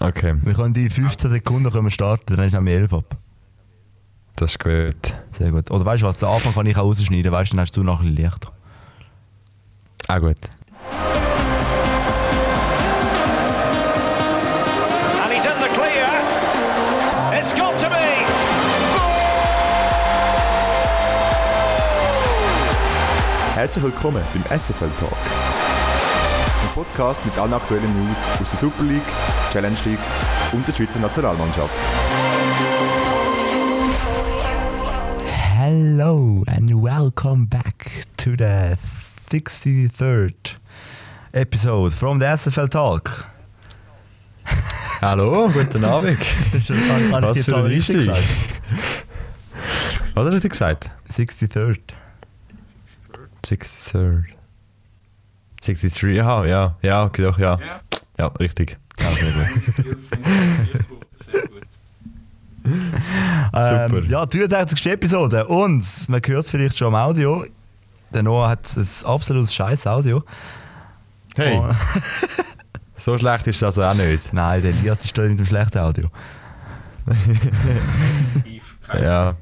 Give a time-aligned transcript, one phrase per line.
[0.00, 3.16] Okay, Wir können die 15 Sekunden können wir starten, dann ist nämlich 11 ab.
[4.36, 5.14] das ist gut.
[5.32, 5.70] Sehr gut.
[5.70, 7.82] Oder weißt du was, den Anfang kann ich auch rausschneiden, weißt du, dann hast du
[7.82, 8.52] noch ein bisschen leichter.
[10.08, 10.36] Auch gut.
[23.54, 25.47] Herzlich willkommen beim SFL Talk.
[26.78, 29.02] Podcast mit allen aktuellen News aus der Super League,
[29.52, 29.98] Challenge League
[30.52, 31.74] und der Schweizer Nationalmannschaft.
[35.56, 38.76] Hello and welcome back to the
[39.28, 40.56] 63rd
[41.32, 43.26] episode from the SFL Talk.
[45.02, 46.16] Hallo, guten Abend.
[46.52, 48.22] Was für ein richtig gesagt?
[50.14, 50.90] Was hast du gesagt?
[51.10, 51.80] 63rd.
[53.44, 54.37] 63rd.
[55.74, 57.58] 63, ja, ja, ja, okay, doch, ja.
[57.60, 57.80] Ja.
[58.18, 58.76] Ja, richtig.
[59.00, 59.32] Ja, sehr
[59.84, 59.98] gut.
[61.18, 61.62] Sehr gut.
[63.54, 64.02] Ähm, Super.
[64.08, 64.86] ja, 83.
[64.92, 65.46] Episode.
[65.46, 67.44] Und man hört es vielleicht schon am Audio.
[68.12, 70.22] Der Noah hat ein absolutes scheiß Audio.
[71.36, 71.68] Hey, Oh.
[72.96, 74.32] so schlecht ist es also auch nicht.
[74.32, 76.08] Nein, der Elias ist mit dem schlechten Audio.
[78.98, 79.34] Ja,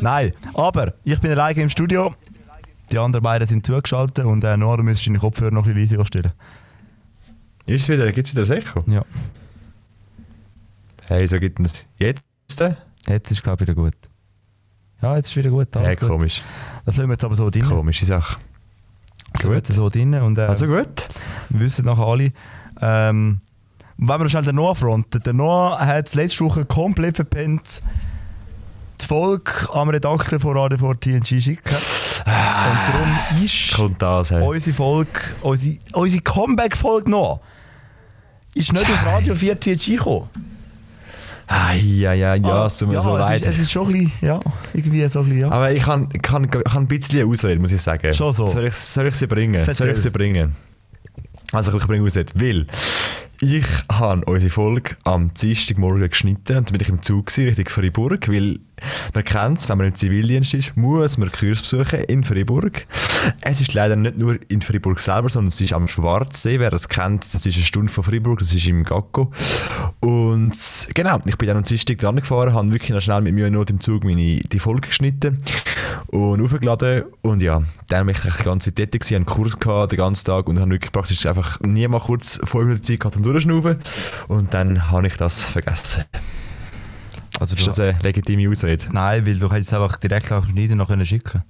[0.00, 2.12] Nein, aber ich bin alleine im Studio.
[2.92, 5.98] Die anderen beiden sind zugeschaltet und äh, Noah, du müsstest deine Kopfhörer noch ein bisschen
[5.98, 6.32] leiser stellen.
[7.66, 8.80] ist es wieder, gibt es wieder ein Echo?
[8.90, 9.04] Ja.
[11.06, 12.22] Hey, so gibt es jetzt?
[13.08, 13.94] Jetzt ist glaube ich wieder gut.
[15.02, 15.74] Ja, jetzt ist wieder gut.
[15.76, 16.08] Alles gut.
[16.08, 16.42] komisch.
[16.84, 17.62] Das lassen wir jetzt aber so drin.
[17.64, 18.38] Komische Sache.
[19.32, 21.04] Das jetzt so drin und äh, Also gut.
[21.48, 22.32] wir wissen nachher alle.
[22.80, 23.40] Ähm,
[23.96, 25.20] wenn wir schnell den Noah fronten.
[25.20, 27.82] Der Noah hat letzte Woche komplett verpennt,
[29.10, 31.74] Folge am Redakteur von Radio 4 TNG schicken.
[31.74, 34.40] Und darum ist Kommt das, hey.
[34.40, 35.10] unsere Folge,
[35.42, 37.40] unsere, unsere Comeback-Folge noch,
[38.54, 40.28] ist nicht auf Radio 4 TNG gekommen.
[41.48, 43.40] Ah, ja, ja, ja, es tut mir ja, so es leid.
[43.40, 44.40] Ist, es ist schon ein bisschen, ja,
[44.74, 45.50] irgendwie so ein bisschen, ja.
[45.50, 48.12] Aber ich kann, kann, kann ein bisschen Ausrede, muss ich sagen.
[48.12, 48.46] Schon so.
[48.46, 49.60] Soll ich, soll ich sie bringen?
[49.62, 49.90] Soll Erzähl.
[49.90, 50.54] ich sie bringen?
[51.50, 52.68] Also ich bringe Ausrede, weil
[53.40, 57.68] ich habe unsere Folge am Dienstagmorgen geschnitten und dann bin ich im Zug gewesen, Richtung
[57.68, 58.60] Freiburg, weil
[59.14, 62.86] man kennt es, wenn man im Zivildienst ist, muss man Kurs besuchen in Freiburg.
[63.40, 66.88] Es ist leider nicht nur in Freiburg selber, sondern es ist am Schwarzsee, wer das
[66.88, 69.32] kennt, das ist eine Stunde von Freiburg, das ist im Gacko.
[70.00, 70.52] Und
[70.94, 73.70] genau, ich bin dann am Dienstag dran gefahren, habe wirklich noch schnell mit mir Not
[73.70, 75.38] im Zug meine, die Folge geschnitten
[76.08, 79.98] und aufgeladen und ja, dann bin ich die ganze Zeit tätig einen Kurs gehabt, den
[79.98, 83.78] ganzen Tag und habe wirklich praktisch einfach nie mal kurz Minuten Zeit gehabt zum Durchschnaufen
[84.28, 86.04] und dann habe ich das vergessen.
[87.40, 88.84] Also Ist das eine legitime Ausrede?
[88.92, 91.42] Nein, weil du hättest es einfach direkt Schneiden noch können schicken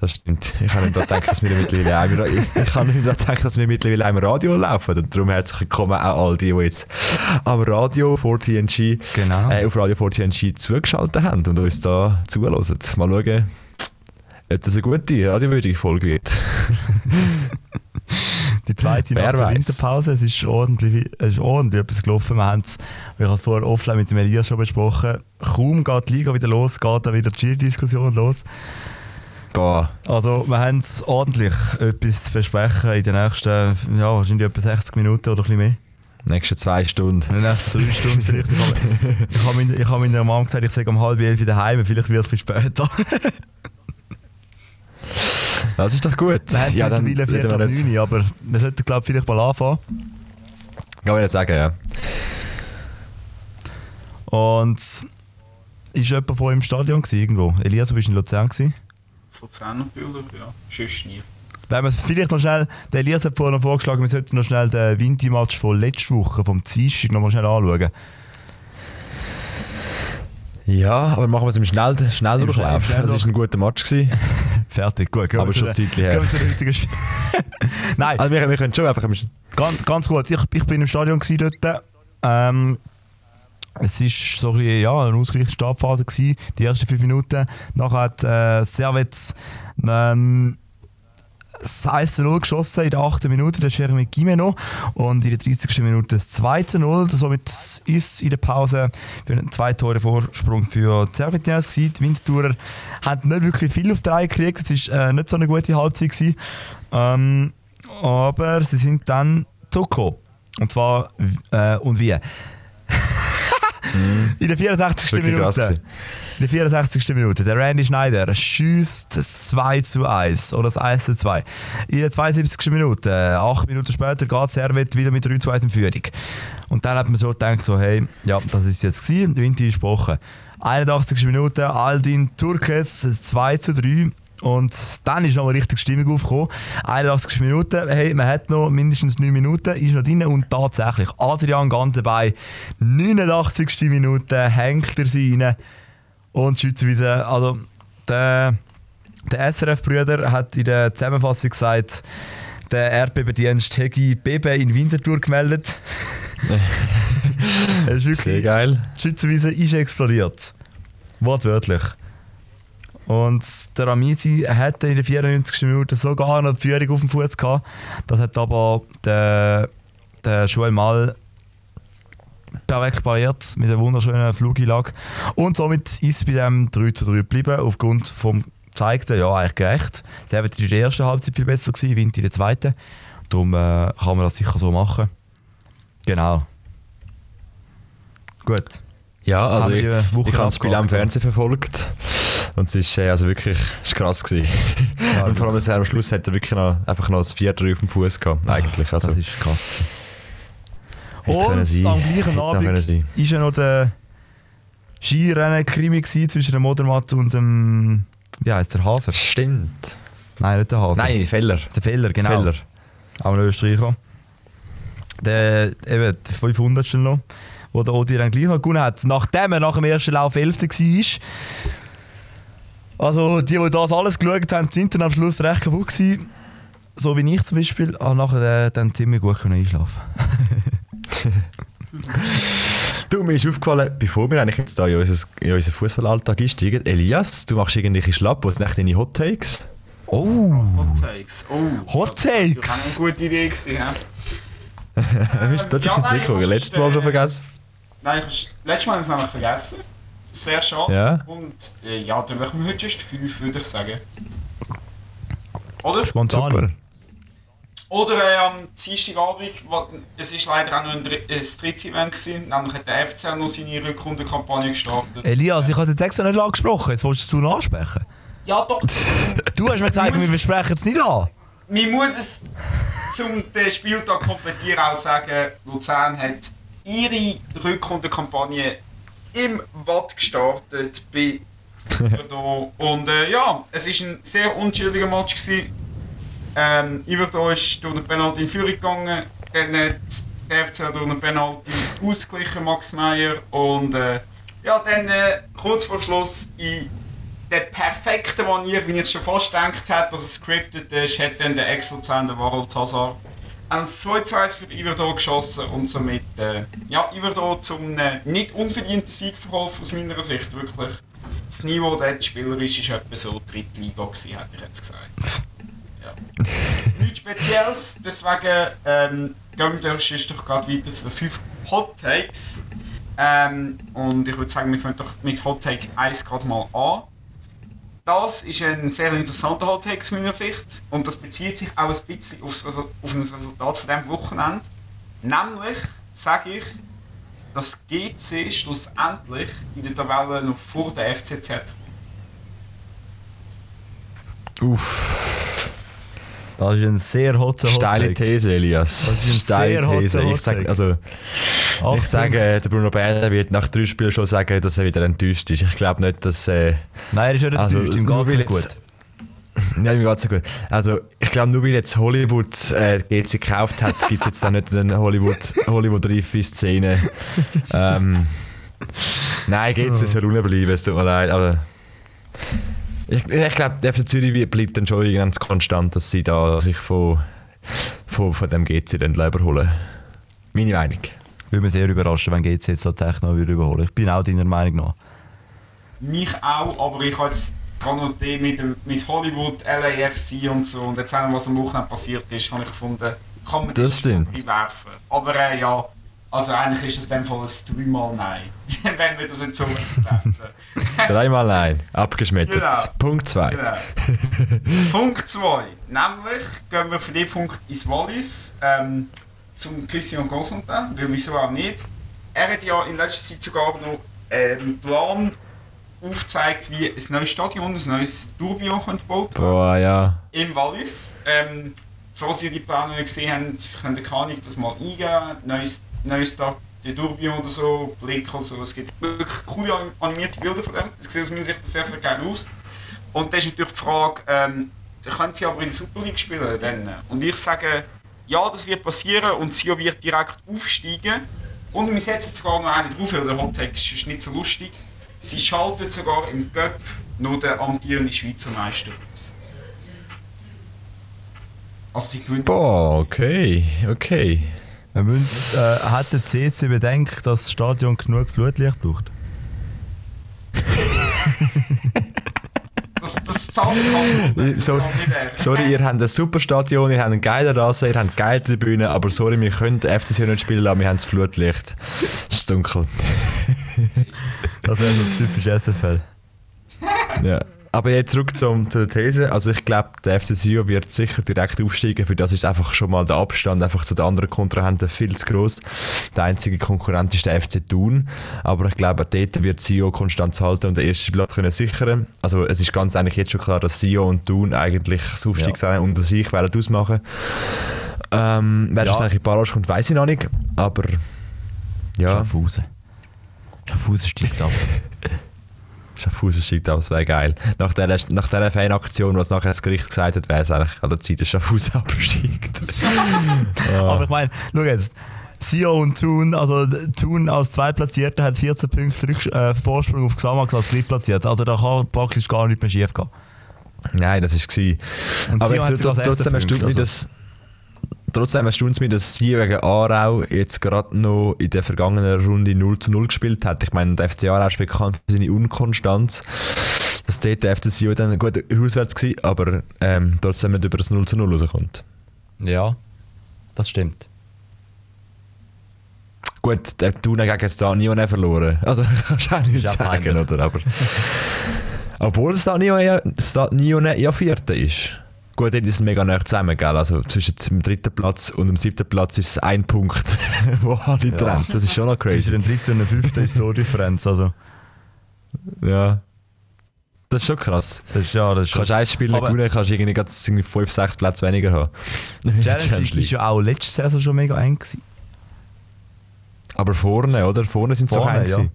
[0.00, 0.52] Das stimmt.
[0.60, 4.16] Ich habe nicht gedacht, dass wir mittlerweile ich, habe nicht gedacht, dass wir mittlerweile im
[4.18, 4.98] Radio laufen.
[4.98, 6.88] Und darum herzlich willkommen auch all die, die jetzt
[7.44, 9.50] am Radio 4TNG, Genau.
[9.50, 12.54] äh, auf Radio 4TNG zugeschaltet haben und uns da zuhören.
[12.96, 13.50] Mal schauen,
[14.52, 16.32] ob das eine gute radiowürdige Folge wird.
[18.68, 19.54] Die zweite Wer nach der weiß.
[19.54, 22.36] Winterpause, es ist ordentlich, es ist ordentlich etwas gelaufen.
[22.36, 22.78] Wir haben es,
[23.18, 26.46] ich habe es vorher offline mit dem Elias schon besprochen, kaum geht die Liga wieder
[26.46, 28.44] los, geht dann wieder die Giro-Diskussion los.
[29.52, 34.60] Boah, Also wir haben es ordentlich etwas zu versprechen in den nächsten, ja wahrscheinlich etwa
[34.60, 35.74] 60 Minuten oder ein bisschen mehr.
[36.24, 37.26] nächste zwei Stunden.
[37.34, 38.50] In den nächsten drei Stunden vielleicht.
[38.52, 38.76] Ich habe,
[39.28, 42.08] ich habe, meiner- ich habe meiner Mom gesagt, ich sage um halb elf daheim, vielleicht
[42.10, 42.88] wird es ein bisschen später.
[45.76, 46.40] Das ist doch gut.
[46.48, 47.84] Wir haben es ja, mittlerweile reden vier wir ab jetzt.
[47.84, 49.78] 9, aber wir sollten glaube ich vielleicht mal anfangen.
[51.04, 51.72] Kann man ja sagen, ja.
[54.26, 57.54] Und ist jemand von euch im Stadion gewesen, irgendwo?
[57.64, 58.74] Elias, du bist in Luzern gewesen?
[59.28, 60.52] So Zehnerbilder, ja.
[60.70, 61.22] Sonst nie.
[61.68, 64.42] Wenn wir es vielleicht noch schnell, der Elias hat vorhin noch vorgeschlagen, wir sollten noch
[64.42, 67.88] schnell den Vinti-Match von letzter Woche, vom Dienstag, noch mal schnell anschauen.
[70.66, 72.84] Ja, aber machen wir es im Schnell Schnelldurchlauf.
[72.86, 73.84] Schnell- Es war ein guter Match.
[73.84, 74.10] Gewesen.
[74.72, 75.28] Fertig, gut.
[75.28, 76.10] Gehen Aber schon ein Zeitchen her.
[76.12, 76.88] Gehen wir zu heutigen Spiel.
[77.98, 80.30] Nein, Also wir, wir können schon einfach Sch- ganz, ganz gut.
[80.30, 81.82] Ich, ich bin im Stadion gewesen dort.
[82.22, 82.78] Ähm,
[83.80, 87.44] es war so ein bisschen, ja, eine ausgleichende Startphase, gewesen, die ersten fünf Minuten.
[87.74, 89.16] Nachher hat äh, Servet
[89.86, 90.58] ähm,
[91.62, 93.28] das 1 0 geschossen in der 8.
[93.28, 94.54] Minute, der Jeremy Gimeno.
[94.94, 95.82] Und in der 30.
[95.82, 97.08] Minute das 2 0.
[97.10, 97.48] Somit
[97.86, 98.90] ist in der Pause
[99.26, 101.88] für einen zwei Tore Vorsprung für die.
[101.88, 102.54] Die Winterthurer
[103.04, 104.70] haben nicht wirklich viel auf die Reihe gekriegt.
[104.70, 106.34] Es war äh, nicht so eine gute Halbzeit.
[106.92, 107.52] Ähm,
[108.02, 110.16] aber sie sind dann zurückgekommen.
[110.60, 111.08] Und zwar,
[111.50, 112.16] äh, und wie?
[114.38, 115.12] In der 64.
[115.12, 115.74] Wirklich krass Minute.
[115.74, 115.86] gewesen.
[116.38, 117.08] In der 64.
[117.14, 117.44] Minute.
[117.44, 121.44] Der Randy Schneider schießt das 2 zu 1 oder das 1 zu 2.
[121.88, 122.72] In der 72.
[122.72, 126.02] Minute, äh, acht Minuten später, geht Servet wieder mit 3 zu 1 in Führung.
[126.68, 129.64] Und dann hat man so gedacht, so, hey, ja, das ist jetzt gewesen, der Winter
[129.64, 130.18] ist gebrochen.
[130.60, 131.26] 81.
[131.26, 134.10] Minute, Aldin Turkes, 2 zu 3.
[134.42, 134.74] Und
[135.04, 136.48] dann ist nochmal richtig Stimmung aufgekommen.
[136.84, 141.68] 81 Minuten, hey, man hat noch mindestens 9 Minuten, ist noch drin und tatsächlich, Adrian
[141.68, 142.34] ganz dabei,
[142.80, 143.82] 89.
[143.82, 145.56] Minute hängt er sie rein
[146.32, 147.58] und Schützenwiese, also
[148.08, 148.54] der,
[149.30, 152.02] der SRF-Brüder hat in der Zusammenfassung gesagt,
[152.72, 155.78] der Erdbebendienst Hegi Beben in Winterthur gemeldet.
[157.86, 158.82] es ist Sehr wirklich, geil.
[158.96, 160.54] die Schützenwiese ist explodiert.
[161.20, 161.82] Wortwörtlich.
[163.12, 165.62] Und der Amici hatte in der 94.
[165.62, 167.66] Minute sogar noch die Führung auf dem Fuß gehabt.
[168.06, 169.68] Das hat aber der,
[170.24, 171.14] der Joel Mal
[172.66, 174.92] perfekt pariert mit einer wunderschönen Flugeinlage.
[175.34, 179.56] Und somit ist es bei dem 3 zu 3 geblieben, aufgrund vom gezeigten, ja eigentlich
[179.56, 180.02] gerecht.
[180.30, 182.74] Der war in der ersten Halbzeit viel besser, gewesen, Wind in der zweiten.
[183.28, 185.10] Darum äh, kann man das sicher so machen.
[186.06, 186.46] Genau.
[188.46, 188.80] Gut.
[189.24, 191.86] Ja, also ich, ich habe das Spiel am Fernsehen verfolgt.
[192.56, 194.48] Und es ist äh, also wirklich ist krass gewesen.
[195.24, 197.88] und vor allem am Schluss hat er wirklich noch, einfach noch das 4-3 auf dem
[197.88, 198.48] Fuß gehabt.
[198.48, 198.92] Eigentlich.
[198.92, 199.66] Also, das ist krass.
[199.66, 199.86] Gewesen.
[201.24, 203.92] Und am gleichen Abend war ja noch der
[205.00, 208.04] Skirennen-Krimi zwischen dem Modermatt und dem.
[208.40, 209.12] Wie heißt der Haser?
[209.12, 209.96] Stimmt.
[210.38, 211.02] Nein, nicht der Haser.
[211.02, 211.58] Nein, Feller.
[211.74, 212.30] Der Feller, genau.
[212.30, 212.54] Feller.
[213.22, 213.94] Auch ein Österreicher.
[215.20, 216.94] Der, eben, der 500.
[216.94, 217.20] noch,
[217.72, 220.62] wo der Odi dann gleich noch gewonnen hat, nachdem er nach dem ersten Lauf 11.
[220.62, 221.20] war.
[223.02, 226.30] Also, die, die das alles geschaut haben, sind dann am Schluss recht kaputt gewesen.
[226.94, 230.02] So wie ich zum Beispiel, aber nachher äh, dann ziemlich gut können einschlafen.
[233.10, 236.86] Du, mir ist aufgefallen, bevor wir eigentlich jetzt da in, unser, in unseren Fußballalltag einsteigen,
[236.86, 239.62] Elias, du machst irgendwelche Schlapp, was nicht deine Hot Takes?
[240.06, 240.54] Oh!
[240.78, 241.44] Hot Takes.
[241.50, 242.96] Oh, Hot das war Takes?
[242.96, 243.94] eine gute Idee gewesen, ja?
[244.94, 246.36] Du bist plötzlich ja, in nein, Sicherung.
[246.36, 247.44] das ist, Letztes Mal äh, schon vergessen.
[248.02, 249.76] Nein, ich letztes Mal haben wir es nämlich vergessen.
[250.32, 250.92] Sehr schade.
[250.94, 251.20] Ja.
[251.26, 254.00] Und äh, ja, dann machen wir heute just fünf, würde ich sagen.
[255.84, 256.06] Oder?
[256.06, 256.52] Spontan.
[256.52, 256.70] Super.
[257.88, 261.26] Oder äh, am Dienstagabend, wo- es ist leider auch noch ein, Dr- ein
[261.60, 265.22] drittes Event gewesen, nämlich hat der FCL noch seine Rückrundenkampagne gestartet.
[265.24, 268.06] Elias, ich hatte den Text noch nicht angesprochen, jetzt willst du es zu ansprechen.
[268.46, 268.80] Ja doch,
[269.56, 271.28] Du hast mir gesagt, wir besprechen es nicht an.
[271.68, 272.40] man muss es
[273.14, 276.50] zum den Spieltag komplettieren auch sagen, Luzern hat
[276.84, 278.78] ihre Rückrundenkampagne
[279.34, 281.40] im Watt gestartet bei
[282.00, 282.72] Iverdor.
[282.78, 285.34] Und äh, ja, es war ein sehr unschuldiger Match.
[285.34, 285.72] Gewesen.
[286.54, 289.96] Ähm, Iverdor ist durch eine Penalty in Führung gegangen, dann hat
[290.50, 291.72] der FCL durch eine Penalty
[292.04, 293.36] ausgeglichen, Max Meyer.
[293.50, 294.20] Und äh,
[294.62, 296.90] ja, dann äh, kurz vor Schluss in
[297.50, 301.38] der perfekten Manier, wie ich es schon fast gedacht hätte, dass es scripted ist, hat
[301.38, 302.70] dann der Ex-Luzern, der Warold
[303.72, 308.20] Hazard, ein 2 zu 1 für Iverdor geschossen und somit äh, ja, Iverdor zum äh,
[308.24, 310.52] nicht unverdienten Sieg verholfen aus meiner Sicht.
[310.52, 310.92] Wirklich.
[311.46, 315.44] Das Niveau dort spielerisch ist etwa so dritte Liga gewesen, hätte ich jetzt gesagt.
[316.02, 316.14] Ja.
[317.00, 321.40] Nichts Spezielles, deswegen ähm, gehen wir sonst doch gerade weiter zu den 5
[321.70, 322.64] Hot Takes.
[323.18, 327.02] Ähm, und ich würde sagen, wir fangen doch mit Hot Take 1 gerade mal an.
[328.04, 330.82] Das ist ein sehr interessanter Hot Take aus meiner Sicht.
[330.90, 334.60] Und das bezieht sich auch ein bisschen aufs Resu- auf das Resultat von diesem Wochenende.
[335.22, 335.78] Nämlich
[336.12, 336.64] sage ich,
[337.54, 341.74] dass GC schlussendlich in der Tabelle noch vor der FCZ
[344.60, 345.68] Uff,
[346.58, 348.14] Das ist ein sehr hotter steile.
[348.14, 349.06] These, Elias.
[349.10, 350.20] Das ist ein steile sehr hotter These.
[350.20, 350.68] Ich, Hot sag, Take.
[350.68, 350.96] also,
[351.96, 355.50] ich sage, der Bruno Berner wird nach drei Spielen schon sagen, dass er wieder enttäuscht
[355.50, 355.62] ist.
[355.62, 356.46] Ich glaube nicht, dass.
[356.48, 356.74] Äh,
[357.12, 358.76] Nein, er ist nicht Also, enttäuscht, ihm geht es gut.
[359.84, 360.42] Ja, mir geht's so gut.
[360.70, 364.54] Also, ich glaube, nur weil jetzt Hollywood äh, GC gekauft hat, gibt es jetzt dann
[364.54, 366.98] nicht eine Hollywood, Hollywood-reife Szene.
[367.74, 368.26] ähm,
[369.48, 371.30] nein, GC soll unbleiben, es tut mir leid.
[371.30, 371.58] Aber
[373.12, 376.76] ich, ich glaube, der FC Zürich bleibt dann schon ganz konstant, dass sie da sich
[376.76, 377.20] von,
[378.06, 379.70] von, von dem GC dann überholen.
[380.52, 380.98] Meine Meinung.
[381.50, 383.84] Würde mich sehr überraschen, wenn GC jetzt Techno würde überholen.
[383.84, 384.94] Ich bin auch deiner Meinung nach.
[386.00, 390.66] Mich auch, aber ich habe jetzt gerade noch die mit, dem, mit Hollywood, LAFC und
[390.66, 393.12] so und jetzt auch noch, was am Wochenende passiert ist, habe ich gefunden,
[393.48, 394.28] kann man Das stimmt.
[394.36, 394.92] reinwerfen.
[395.10, 395.84] Aber äh, ja,
[396.32, 398.42] also eigentlich ist das in dem Fall ein dreimal Nein,
[398.96, 400.36] wenn wir das jetzt so werten.
[401.08, 402.54] Dreimal nein, abgeschmettert.
[402.56, 402.84] Genau.
[402.98, 403.50] Punkt 2.
[403.50, 403.76] Genau.
[404.90, 405.64] Punkt 2.
[405.88, 409.08] Nämlich gehen wir für den Punkt ins Wallis ähm,
[409.52, 411.84] zum Christian Constantin, weil wieso auch nicht.
[412.32, 415.32] er hat ja in letzter Zeit sogar noch einen Plan
[416.00, 420.18] aufgezeigt, wie ein neues Stadion, ein neues Tourbillon gebaut werden Boah, ja.
[420.32, 421.18] im Wallis.
[421.26, 421.74] Ähm,
[422.14, 425.36] falls ihr die Pläne nicht gesehen habt, könnt ihr keine das mal eingeben.
[425.44, 428.60] Neues, neues Start der Tourbillon oder so, Blick oder so.
[428.62, 430.84] Es gibt wirklich coole anim- animierte Bilder von dem.
[430.98, 432.48] Es sieht aus meiner Sicht sehr, sehr geil aus.
[433.12, 434.70] Und dann ist natürlich die Frage, ähm,
[435.04, 436.58] können sie aber in der Super League spielen?
[436.60, 436.88] Dann?
[437.08, 437.84] Und ich sage,
[438.26, 441.22] ja, das wird passieren und Sio wird direkt aufsteigen.
[441.72, 444.72] Und wir setzen sogar noch einen drauf, weil der Hot-Tag ist nicht so lustig.
[445.20, 446.80] Sie schalten sogar im Cup
[447.18, 449.32] noch den amtierenden Schweizer Meister aus.
[451.92, 452.44] Also sie gewinnen.
[452.44, 454.42] Boah, okay, okay.
[454.94, 459.10] Müssen, äh, hat der CC bedenkt, dass das Stadion genug Flutlicht braucht?
[463.00, 463.78] Das, das zahlt
[464.56, 464.80] So-.
[465.36, 468.86] Sorry, ihr habt ein super Stadion, ihr habt einen geilen Rasen, ihr habt geile Tribünen,
[468.86, 471.74] aber sorry, wir können FCC nicht spielen lassen, wir haben das Flutlicht.
[472.30, 472.86] Es ist dunkel.
[474.62, 476.00] Das wäre so typisch SFL.
[477.22, 477.40] Ja.
[477.74, 479.32] Aber jetzt zurück zum, zu der These.
[479.32, 482.04] Also ich glaube, der FC Sion wird sicher direkt aufsteigen.
[482.04, 485.24] Für das ist einfach schon mal der Abstand einfach zu den anderen Kontrahenten viel zu
[485.24, 485.56] groß.
[486.14, 488.08] Der einzige Konkurrent ist der FC Thun.
[488.44, 492.06] Aber ich glaube, dort wird Sion konstant halten und den ersten Platz können sichern.
[492.20, 495.80] Also es ist ganz eigentlich jetzt schon klar, dass Sion und Thun eigentlich das Aufstiegsrennen
[495.80, 497.00] unter sich werden ausmachen.
[498.10, 498.92] Ähm, wer Ja.
[498.92, 500.28] das eigentlich in Barrage kommt, weiß ich noch nicht.
[500.56, 500.82] Aber
[501.96, 502.64] ja, Schaffhausen.
[503.66, 504.50] Schaffhausen steigt ab.
[506.02, 507.34] Schaffhausen steigt ab, das wäre geil.
[507.58, 510.90] Nach dieser, nach dieser Fanaktion, was nachher das Gericht gesagt hat, wäre es eigentlich an
[510.90, 512.62] der Zeit, dass Schaffhausen absteigt.
[513.78, 514.94] Aber ich meine, schau jetzt.
[515.38, 520.70] Sio und Thun, also Thun als Zweitplatzierter hat 14 Punkte äh, Vorsprung auf Xamax als
[520.70, 521.30] Drittplatzierter.
[521.30, 523.08] Also da kann praktisch gar nicht mehr schief gehen.
[523.92, 524.78] Nein, das war es.
[525.40, 527.08] Aber ich, trotzdem 16 erstaunt mich, Punkte, dass...
[528.12, 532.54] Trotzdem erstaunt es mich, dass sie gegen Aarau jetzt gerade noch in der vergangenen Runde
[532.54, 533.62] 0 zu 0 gespielt hat.
[533.62, 536.22] Ich meine, der FC Aarau ist bekannt für seine Unkonstanz.
[537.06, 540.90] Dass dort der FC Sion dann gut auswärts war, aber ähm, trotzdem nicht über das
[540.90, 541.84] 0 zu 0 rauskommt.
[542.38, 542.76] Ja,
[543.54, 544.08] das stimmt.
[546.42, 548.58] Gut, der Thun hat gegen da niemand verloren.
[548.62, 550.44] Also kannst du auch nicht Ist sagen, oder?
[550.44, 550.60] Aber,
[551.98, 554.90] obwohl das da Nione ja Vierter ist.
[555.36, 556.76] Gut, ist es mega nah zusammen, gell?
[556.76, 560.04] Also zwischen dem dritten Platz und dem siebten Platz ist es ein Punkt,
[560.62, 561.52] wo alle trennt.
[561.54, 562.30] Das ist schon noch Zwischen crazy.
[562.32, 564.06] dem dritten und dem fünften ist so eine Differenz.
[564.06, 564.32] Also,
[565.62, 566.00] Ja.
[567.08, 567.82] Das ist schon krass.
[567.92, 569.92] das ist, ja, das ist Du kannst ein Spiel nicht Aber- gewinnen, kannst du irgendwie
[569.92, 571.70] gerade 5, 6 Plätze weniger haben.
[572.40, 574.80] Challenge League ist ja auch letzte Saison schon mega eng gewesen.
[576.54, 577.44] Aber vorne, oder?
[577.44, 578.36] Vorne sind sie so Vorne, klein ja.
[578.36, 578.52] gewesen.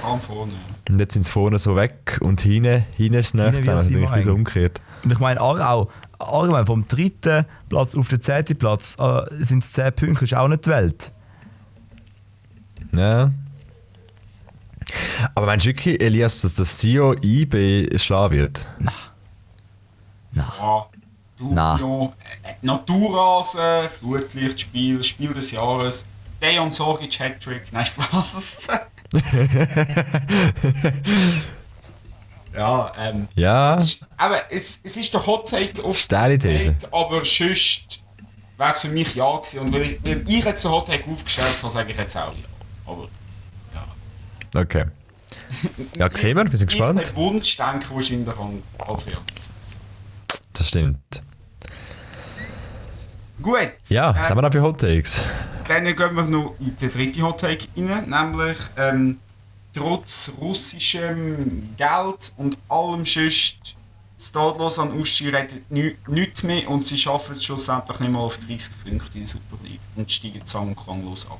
[0.00, 0.52] Vor allem vorne.
[0.90, 3.88] Und jetzt sind sie vorne so weg und hinten, hinten ist es wird's Das ist
[3.88, 4.36] immer irgendwie so eng.
[4.36, 4.80] umgekehrt.
[5.04, 9.62] Und ich meine auch, auch allgemein vom dritten Platz auf den zehnten Platz äh, sind
[9.62, 11.12] es 10 Punkte, ist auch nicht die Welt.
[12.92, 13.30] Ja.
[15.34, 18.64] Aber meinst du wirklich, Elias, dass das Sio IB schlagen wird?
[20.32, 20.86] Ja,
[21.38, 21.80] du, Nein.
[21.80, 26.06] ja, äh, Naturrasen, Flutlichtspiel, Spiel des Jahres,
[26.40, 28.68] Dejan Sorgic Hattrick, nein Spaß.
[32.56, 33.28] ja, ähm.
[33.34, 33.80] Ja.
[34.16, 36.74] Aber es, es ist der Hot Take auf Steile These.
[36.90, 38.02] Aber sonst
[38.56, 39.60] wäre es für mich ja gewesen.
[39.60, 42.48] Und weil ich, ich jetzt einen Hot Take aufgestellt habe, sage ich jetzt auch ja.
[42.86, 43.08] Aber
[44.54, 44.86] Okay.
[45.96, 47.06] Ja, sehen wir, wir sind ich gespannt.
[47.06, 48.34] den Wunsch denken wahrscheinlich
[48.78, 49.76] als Realismus.
[50.52, 51.22] Das stimmt.
[53.42, 53.72] Gut.
[53.88, 55.20] Ja, äh, was haben wir noch für Hot Takes?
[55.68, 59.18] Dann gehen wir noch in den dritten Hot Take rein, nämlich ähm,
[59.76, 63.76] trotz russischem Geld und allem sonst
[64.18, 68.38] Stadlos an Uschi redet ni- nichts mehr und sie schaffen es schlussendlich nicht mal auf
[68.38, 71.38] 30 Punkte in der Super League und steigen sang- und klanglos ab.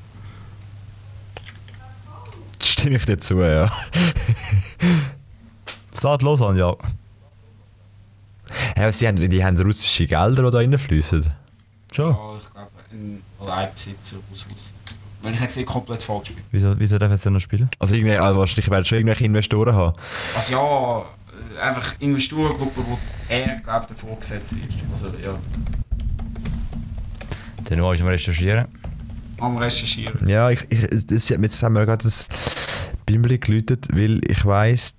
[2.59, 3.71] Das stimme ich dir zu, ja.
[5.95, 6.75] Start los an, ja.
[8.75, 11.25] ja sie haben, die haben russische Gelder, die da reinfließen.
[11.91, 12.11] Schon.
[12.13, 14.76] Ja, ich glaube, ein Leihbesitzer aus Russland.
[15.21, 16.43] Wenn ich jetzt nicht komplett falsch bin.
[16.51, 17.69] Wieso, wieso darf jetzt noch spielen?
[17.79, 19.95] Also, irgendwie, also wahrscheinlich werden schon irgendwelche Investoren haben.
[20.35, 21.05] Also ja,
[21.61, 22.97] einfach Investorengruppe, wo
[23.29, 24.59] er, glaube ich, davor gesetzt ist.
[24.91, 25.33] Also ja,
[27.69, 28.67] Den noch ist mal recherchieren.
[29.39, 30.27] am Recherchieren.
[30.27, 32.29] Ja, ich, ich, das, jetzt haben wir gerade das
[33.05, 34.97] Bimbli geläutet, weil ich weiss,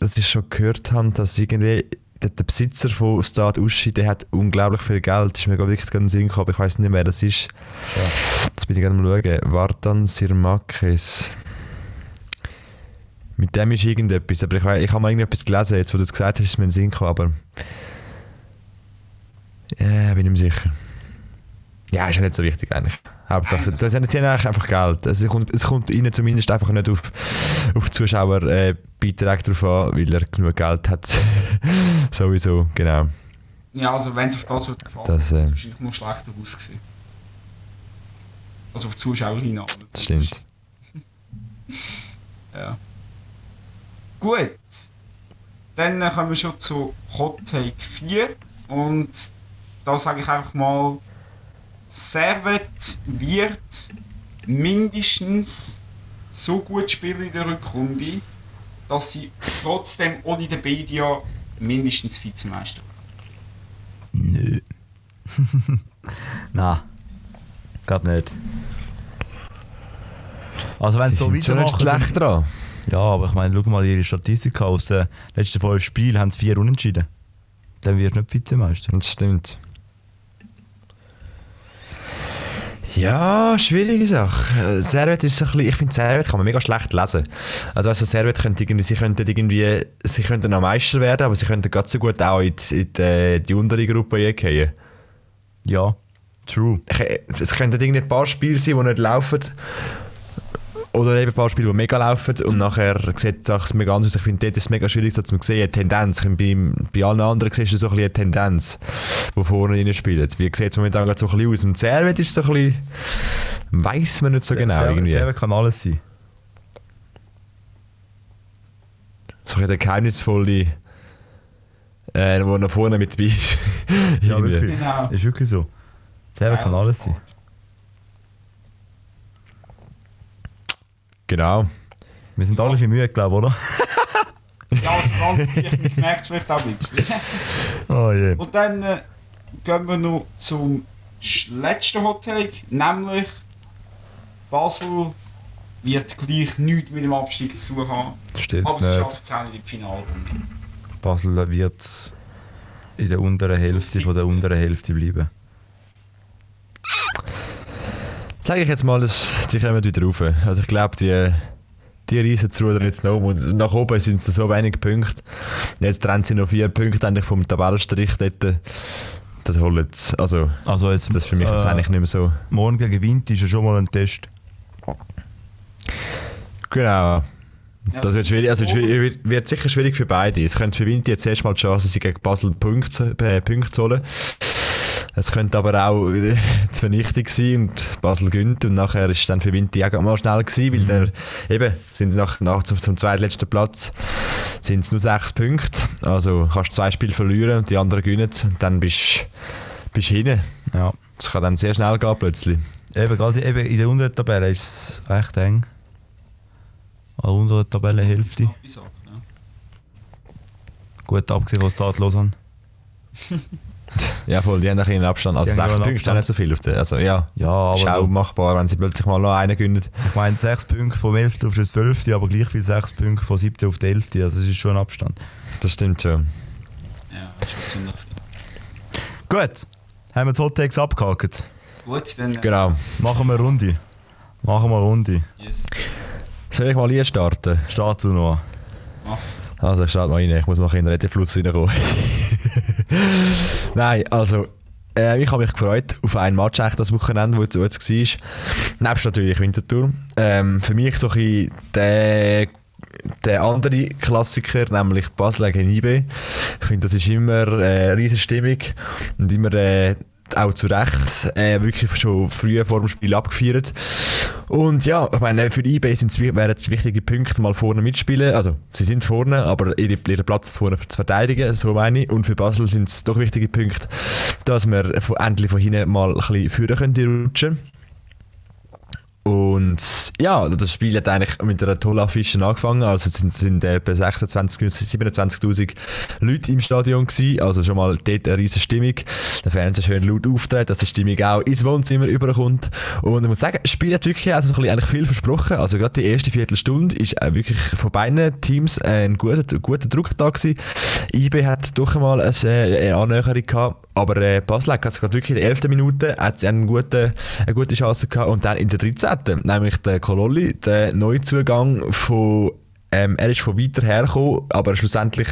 [0.00, 1.84] dass ich schon gehört habe, dass irgendwie
[2.22, 5.34] der, der Besitzer von Stade Uschi, der hat unglaublich viel Geld.
[5.34, 7.04] Das ist mir gerade wirklich in den Sinn gekommen, aber ich weiss nicht mehr, wer
[7.04, 7.48] das ist.
[8.46, 9.52] Jetzt bin ich gerade mal schauen.
[9.52, 11.30] Vartan Sirmakis.
[13.36, 16.02] Mit dem ist irgendetwas, aber ich, weiss, ich habe mal irgendetwas gelesen, jetzt wo du
[16.02, 17.30] es gesagt hast, ist mir in den Sinn gekommen, aber...
[19.78, 20.72] Ja, bin ich mir sicher.
[21.90, 22.98] Ja, ist ja nicht so wichtig eigentlich.
[23.28, 25.06] Hauptsache, das sind sie eigentlich einfach Geld.
[25.06, 27.02] Also es, kommt, es kommt ihnen zumindest einfach nicht auf,
[27.74, 31.18] auf die Zuschauerbeiträge äh, drauf an, weil er genug Geld hat.
[32.10, 33.08] Sowieso, genau.
[33.74, 36.80] Ja, also wenn es auf das wird gefallen, Das, äh, ist wahrscheinlich nur schlechter ausgesehen.
[38.74, 39.64] Also auf die Zuschauerlinie.
[39.92, 40.42] Das stimmt.
[42.54, 42.76] Ja.
[44.18, 44.50] Gut.
[45.76, 48.30] Dann äh, kommen wir schon zu Hot Take 4.
[48.68, 49.10] Und
[49.84, 50.98] da sage ich einfach mal,
[51.88, 53.58] Servet wird
[54.46, 55.80] mindestens
[56.30, 58.20] so gut spielen in der Rückrunde,
[58.88, 59.30] dass sie
[59.62, 61.22] trotzdem ohne den Bedia
[61.58, 62.82] mindestens Vizemeister
[64.12, 64.32] werden.
[64.32, 64.60] Nö.
[66.52, 66.78] Nein.
[67.86, 68.32] Glaub nicht.
[70.78, 71.80] Also wenn sie so weitermachen...
[71.80, 72.44] schlecht dran.
[72.90, 74.60] Ja, aber ich meine, schau mal ihre Statistik.
[74.60, 77.04] Aus den letzten fünf Spielen haben sie vier unentschieden.
[77.80, 78.92] Dann wirst du nicht Vizemeister.
[78.92, 79.58] Das stimmt.
[82.98, 84.60] Ja, schwierige Sache.
[84.60, 87.28] Äh, Servet ist so ein bisschen, ich finde Servet kann man mega schlecht lesen.
[87.74, 91.36] Also weißt du, Servet könnte irgendwie, sie könnten irgendwie, sie könnten noch Meister werden, aber
[91.36, 94.72] sie könnten ganz so gut auch in die, in die, die untere Gruppe gehen.
[95.64, 95.94] Ja,
[96.46, 96.80] true.
[97.40, 99.40] Es könnten irgendwie ein paar Spiele sein, die nicht laufen.
[100.98, 104.16] Oder eben ein paar Spiele, die mega laufen und nachher sieht Sache mega anders aus.
[104.16, 106.20] Ich finde, dort ist es mega schwierig so zu sehen, eine Tendenz.
[106.24, 106.56] Bei,
[106.92, 108.78] bei allen anderen siehst du so ein bisschen eine Tendenz,
[109.36, 110.36] die vorne rein spielt.
[110.40, 111.64] Wie sieht es momentan gerade so ein bisschen aus?
[111.64, 112.74] Und Servet ist so ein bisschen,
[113.70, 115.12] weiss man nicht so genau Servet- irgendwie.
[115.12, 116.00] Servet kann alles sein.
[119.44, 120.66] So ein bisschen der geheimnisvolle,
[122.12, 123.56] äh, wo noch vorne mit dabei ist.
[124.20, 124.76] Ja, wirklich.
[124.78, 125.08] Genau.
[125.10, 125.66] Ist wirklich so.
[126.34, 127.14] Servet kann alles sein.
[131.28, 131.66] Genau.
[132.36, 133.56] Wir sind alle ein müde, glaube ich, oder?
[134.82, 137.06] Ja, also ganz leicht, ich merke es vielleicht auch ein bisschen.
[137.88, 138.34] Oh je.
[138.34, 138.98] Und dann äh,
[139.64, 140.84] gehen wir noch zum
[141.50, 143.26] letzten Hot Take, nämlich
[144.50, 145.14] Basel
[145.82, 148.12] wird gleich nichts mit dem Abstieg zu tun haben.
[148.36, 150.06] Stimmt Aber sie schafft es auch nicht in die Finalrunde.
[151.00, 152.14] Basel wird
[152.98, 155.30] in der unteren Hälfte von der unteren Hälfte bleiben.
[158.48, 160.22] Sage ich jetzt mal, dass die kommen wieder rauf.
[160.46, 161.30] Also ich glaube, die,
[162.08, 163.24] die reisen zu Ruder jetzt noch um.
[163.24, 165.22] Und nach oben sind es so wenige Punkte.
[165.80, 168.56] Jetzt trennen sie noch vier Punkte eigentlich vom Tabellenstrich dort.
[169.44, 170.18] Das holen sie.
[170.18, 172.32] Also, Also jetzt, das ist für mich jetzt äh, eigentlich nicht mehr so.
[172.48, 174.30] morgen gegen Wind ist ja schon mal ein Test.
[176.70, 177.22] Genau.
[178.00, 180.42] Das wird, schwierig, also wird, wird sicher schwierig für beide.
[180.42, 183.70] Es könnte für Winter jetzt erstmal die Chance sein, gegen Basel Punkte, zu- äh, Punkte
[183.72, 184.00] zu holen.
[185.14, 186.34] Es könnte aber auch äh,
[186.72, 190.42] die Vernichtung sein und Basel gönnt und nachher ist dann für Winter auch mal schnell
[190.44, 191.12] gewesen, weil
[191.48, 193.92] der, eben sind nach, nach zum, zum zweitletzten Platz
[194.60, 195.80] sind es nur sechs Punkte.
[196.02, 199.26] Also kannst du zwei Spiele verlieren und die anderen gewinnen und dann bist
[199.94, 200.40] du hinten.
[200.72, 200.92] Ja.
[201.16, 202.58] Das kann dann sehr schnell gehen plötzlich.
[202.94, 205.66] Eben, gerade eben in der unteren Tabelle ist es recht eng.
[207.16, 208.48] An der unteren Tabellenhälfte.
[208.62, 209.20] Ich sag, ja.
[211.06, 212.30] Gut abgesehen von Start Lausanne.
[214.26, 215.38] Ja voll, die haben ein bisschen Abstand.
[215.38, 216.76] Also sechs Punkte ist auch nicht so viel auf der.
[216.76, 219.82] Also ja, Ja, aber ist auch so, machbar, wenn sie plötzlich mal noch einen gewinnen.
[220.06, 221.44] ich meine 6 Punkte vom 11.
[221.44, 222.08] auf das 12.
[222.14, 223.66] aber gleich viel 6 Punkte vom 7.
[223.66, 224.10] auf den 11.
[224.16, 225.18] Also das ist schon ein Abstand.
[225.60, 226.26] Das stimmt schon.
[227.10, 228.08] Ja, das ist schon ziemlich viel.
[229.30, 229.66] Gut,
[230.14, 231.44] haben wir die Hot Takes abgehakt.
[231.86, 232.34] Gut, dann.
[232.34, 232.72] äh, Genau.
[233.02, 233.76] Machen wir eine Runde.
[234.42, 235.22] Machen wir eine Runde.
[235.38, 235.64] Yes.
[236.50, 237.58] Soll ich mal hier starten?
[237.68, 238.38] Start du noch.
[239.58, 241.70] Also ich starte mal rein, ich muss mal in den Redefluss reinkommen.
[243.74, 244.46] Nein, also
[244.98, 248.88] äh, ich habe mich gefreut auf ein Match eigentlich das Wochenende, wo es es war.
[248.90, 249.92] Nebst natürlich Winterthur.
[250.16, 252.48] Ähm, für mich so ein der,
[253.24, 256.04] der andere Klassiker, nämlich Basel gegen IB.
[256.60, 258.58] Ich finde, das ist immer äh, eine riesige Stimmung
[259.18, 259.96] und immer äh,
[260.36, 263.72] auch zu Recht äh, wirklich schon früh vor dem Spiel abgefeiert.
[264.48, 265.62] Und ja, ich meine, für
[266.20, 268.34] wi- wären es wichtige Punkte, mal vorne mitspielen.
[268.34, 272.10] Also, sie sind vorne, aber ihre, ihren Platz vorne zu verteidigen, so meine ich.
[272.10, 273.88] Und für Basel sind es doch wichtige Punkte,
[274.44, 277.58] dass wir endlich von hinten mal ein bisschen führen können, rutschen.
[279.28, 282.82] Und ja, das Spiel hat eigentlich mit einer tollen Affische angefangen.
[282.82, 285.74] Also es sind, sind etwa 26, 27'000
[286.20, 287.42] Leute im Stadion gewesen.
[287.42, 288.94] Also schon mal dort eine riesige Stimmung.
[289.44, 292.70] Der Fernseher schön laut auftritt, dass die Stimmung auch ins Wohnzimmer überkommt.
[293.02, 295.58] Und ich muss sagen, das Spiel hat wirklich also eigentlich viel versprochen.
[295.58, 299.90] Also gerade die erste Viertelstunde ist äh, wirklich von beiden Teams äh, ein guter, guter
[299.90, 300.58] Druck da gewesen.
[301.14, 303.87] IB hat doch einmal eine, äh, eine Annäherung gehabt.
[303.98, 305.64] Aber äh, Basel hat gerade wirklich in der 11.
[305.64, 307.12] Minute hat sie eine gute,
[307.44, 309.40] eine gute Chance gehabt und dann in der 13.
[309.42, 312.52] nämlich der Kololli, der Neuzugang von,
[312.92, 315.28] ähm, er ist von weiter hergekommen, aber schlussendlich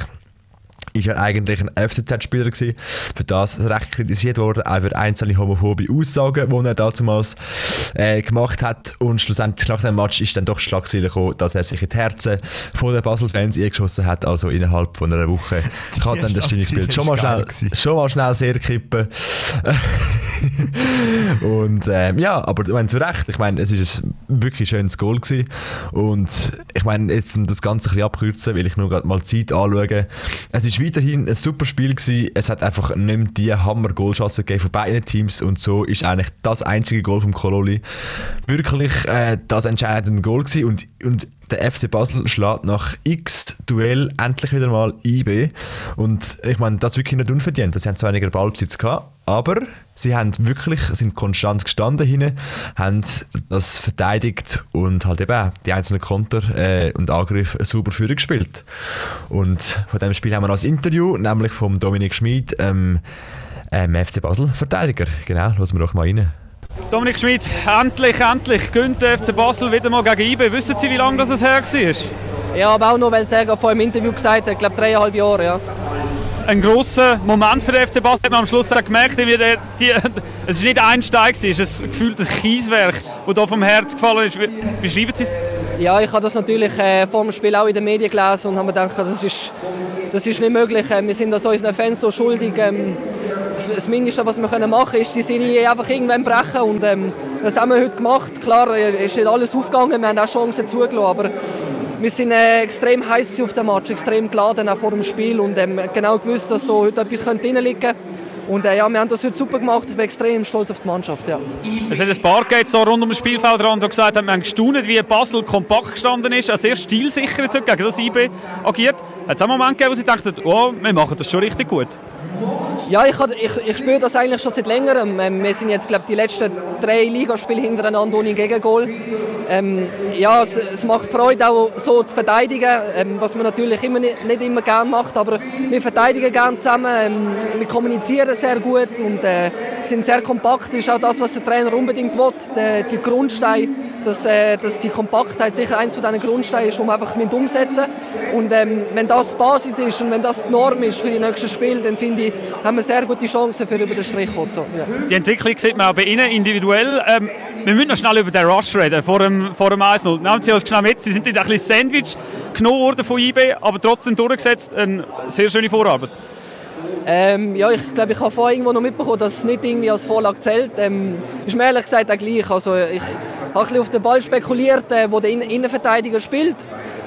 [0.97, 2.75] ist er eigentlich ein FCZ-Spieler gewesen.
[3.15, 7.37] Für das recht kritisiert worden, auch für einzelne homophobe Aussagen, die er damals
[7.95, 8.95] äh, gemacht hat.
[8.99, 11.97] Und schlussendlich nach dem Match ist dann doch Schlagzeile gekommen, dass er sich in die
[11.97, 12.39] Herzen
[12.75, 15.63] von den Basel-Fans eingeschossen hat, also innerhalb von einer Woche.
[16.03, 17.71] Kann dann das Stimmungsbild schon mal schnell, gewesen.
[17.75, 19.09] schon mal schnell sehr kippen.
[21.43, 24.99] und ähm, ja, aber ich meine, zu Recht, ich meine, es ist ein wirklich schönes
[24.99, 25.49] Goal gewesen.
[25.93, 29.21] Und ich meine, jetzt um das Ganze ein bisschen abkürzen, will ich nur gerade mal
[29.21, 30.07] die Zeit anschauen.
[30.53, 32.31] Es ist weiterhin ein super Spiel gewesen.
[32.35, 36.29] Es hat einfach nicht mehr die Hammer-Goalchancen gegeben von beiden Teams und so ist eigentlich
[36.43, 37.83] das einzige Goal vom Kololi
[38.47, 40.65] wirklich äh, das entscheidende Goal gewesen.
[40.65, 45.51] Und, und der FC Basel schlägt nach x Duell endlich wieder mal IB.
[45.97, 47.79] Und ich meine, das wirklich nicht unverdient.
[47.81, 49.63] Sie haben zwar weniger Ballbesitz gehabt, aber
[49.95, 52.37] sie haben wirklich, sind konstant gestanden hinten,
[52.77, 53.03] haben
[53.49, 58.65] das verteidigt und halt eben die einzelnen Konter äh, und Angriffe sauber führen gespielt.
[59.29, 63.01] Und von dem Spiel haben wir noch ein Interview, nämlich vom Dominik Schmid, ähm,
[63.73, 65.07] ähm, FC Basel Verteidiger.
[65.27, 66.33] Genau, hören wir doch mal rein.
[66.91, 70.53] Dominik Schmid, endlich, endlich gönnt der FC Basel wieder mal gegen IB.
[70.53, 72.57] Wissen Sie, wie lange das her war?
[72.57, 75.45] Ja, aber auch noch, weil er vor im Interview gesagt hat, ich glaube dreieinhalb Jahre,
[75.45, 75.61] ja.
[76.47, 78.21] Ein grosser Moment für den FC Basel.
[78.23, 79.91] Hat man am Schluss gemerkt, wie der, die,
[80.47, 82.95] es ist nicht ein Stein, es ist ein gefühltes Kieswerk,
[83.27, 84.39] das hier vom Herz gefallen ist.
[84.81, 85.35] Wie Sie es?
[85.81, 88.59] Ja, ich habe das natürlich äh, vor dem Spiel auch in den Medien gelesen und
[88.59, 89.53] habe mir gedacht, das ist,
[90.13, 90.89] das ist nicht möglich.
[90.89, 92.53] Äh, wir sind das unseren Fans so schuldig.
[92.59, 92.97] Ähm,
[93.55, 96.85] das, das Mindeste, was wir können machen können, ist die Serie einfach irgendwann brechen und
[96.85, 98.41] ähm, das haben wir heute gemacht.
[98.41, 101.31] Klar, äh, ist nicht alles aufgegangen, wir haben auch Chancen zugelassen, aber
[102.01, 105.59] wir sind äh, extrem heiß auf dem Match, extrem geladen auch vor dem Spiel und
[105.59, 107.97] ähm, genau gewusst, dass da heute etwas drin liegen könnte.
[108.49, 109.87] Und äh, ja, wir haben das heute super gemacht.
[109.89, 111.27] Ich bin extrem stolz auf die Mannschaft.
[111.27, 111.41] Ja.
[111.91, 114.33] Es hat ein paar Gates so rund um das Spielfeld ran, die gesagt haben, wir
[114.33, 118.31] haben gestaunt, wie Basel kompakt gestanden ist, also sehr stilsicher gegen das IB
[118.63, 118.97] agiert.
[119.27, 121.89] Hat es einen Moment gegeben, wo sie dachten, oh, wir machen das schon richtig gut?
[122.89, 125.19] Ja, ich, ich, ich spüre das eigentlich schon seit längerem.
[125.19, 128.89] Ähm, wir sind jetzt, glaube die letzten drei Ligaspiele hintereinander ohne Gegengol.
[129.49, 129.87] Ähm,
[130.17, 134.25] ja, es, es macht Freude, auch so zu verteidigen, ähm, was man natürlich immer nicht,
[134.25, 139.23] nicht immer gerne macht, aber wir verteidigen gerne zusammen, ähm, wir kommunizieren sehr gut und
[139.23, 140.69] äh, sind sehr kompakt.
[140.69, 143.69] Das ist auch das, was der Trainer unbedingt will, der, die Grundsteine,
[144.05, 147.85] dass, äh, dass die Kompaktheit sicher eins von diesen Grundsteinen ist, wir einfach mit umsetzen
[148.35, 151.19] Und ähm, wenn das die Basis ist und wenn das die Norm ist für die
[151.19, 152.33] nächsten Spiele, dann finde ich,
[152.67, 154.53] haben wir sehr gute Chancen für über den Strich zu kommen.
[154.53, 154.85] So, ja.
[155.09, 157.01] Die Entwicklung sieht man auch bei Ihnen individuell.
[157.07, 157.31] Ähm,
[157.65, 160.21] wir müssen noch schnell über den Rush reden, vor dem, vor dem 1-0.
[160.21, 162.17] Nehmen Sie uns schnell mit, Sie sind ein bisschen Sandwich
[162.55, 164.75] genommen worden von IB, aber trotzdem durchgesetzt.
[164.75, 166.11] Eine sehr schöne Vorarbeit.
[167.07, 170.05] Ähm, ja, ich glaube, ich habe vorher irgendwo noch mitbekommen, dass es nicht irgendwie als
[170.05, 170.73] Vorlage zählt.
[170.77, 171.15] Ähm,
[171.47, 172.51] ist mir ehrlich gesagt auch gleich.
[172.51, 176.57] Also, ich habe ein bisschen auf den Ball spekuliert, äh, wo der Innen- Innenverteidiger spielt.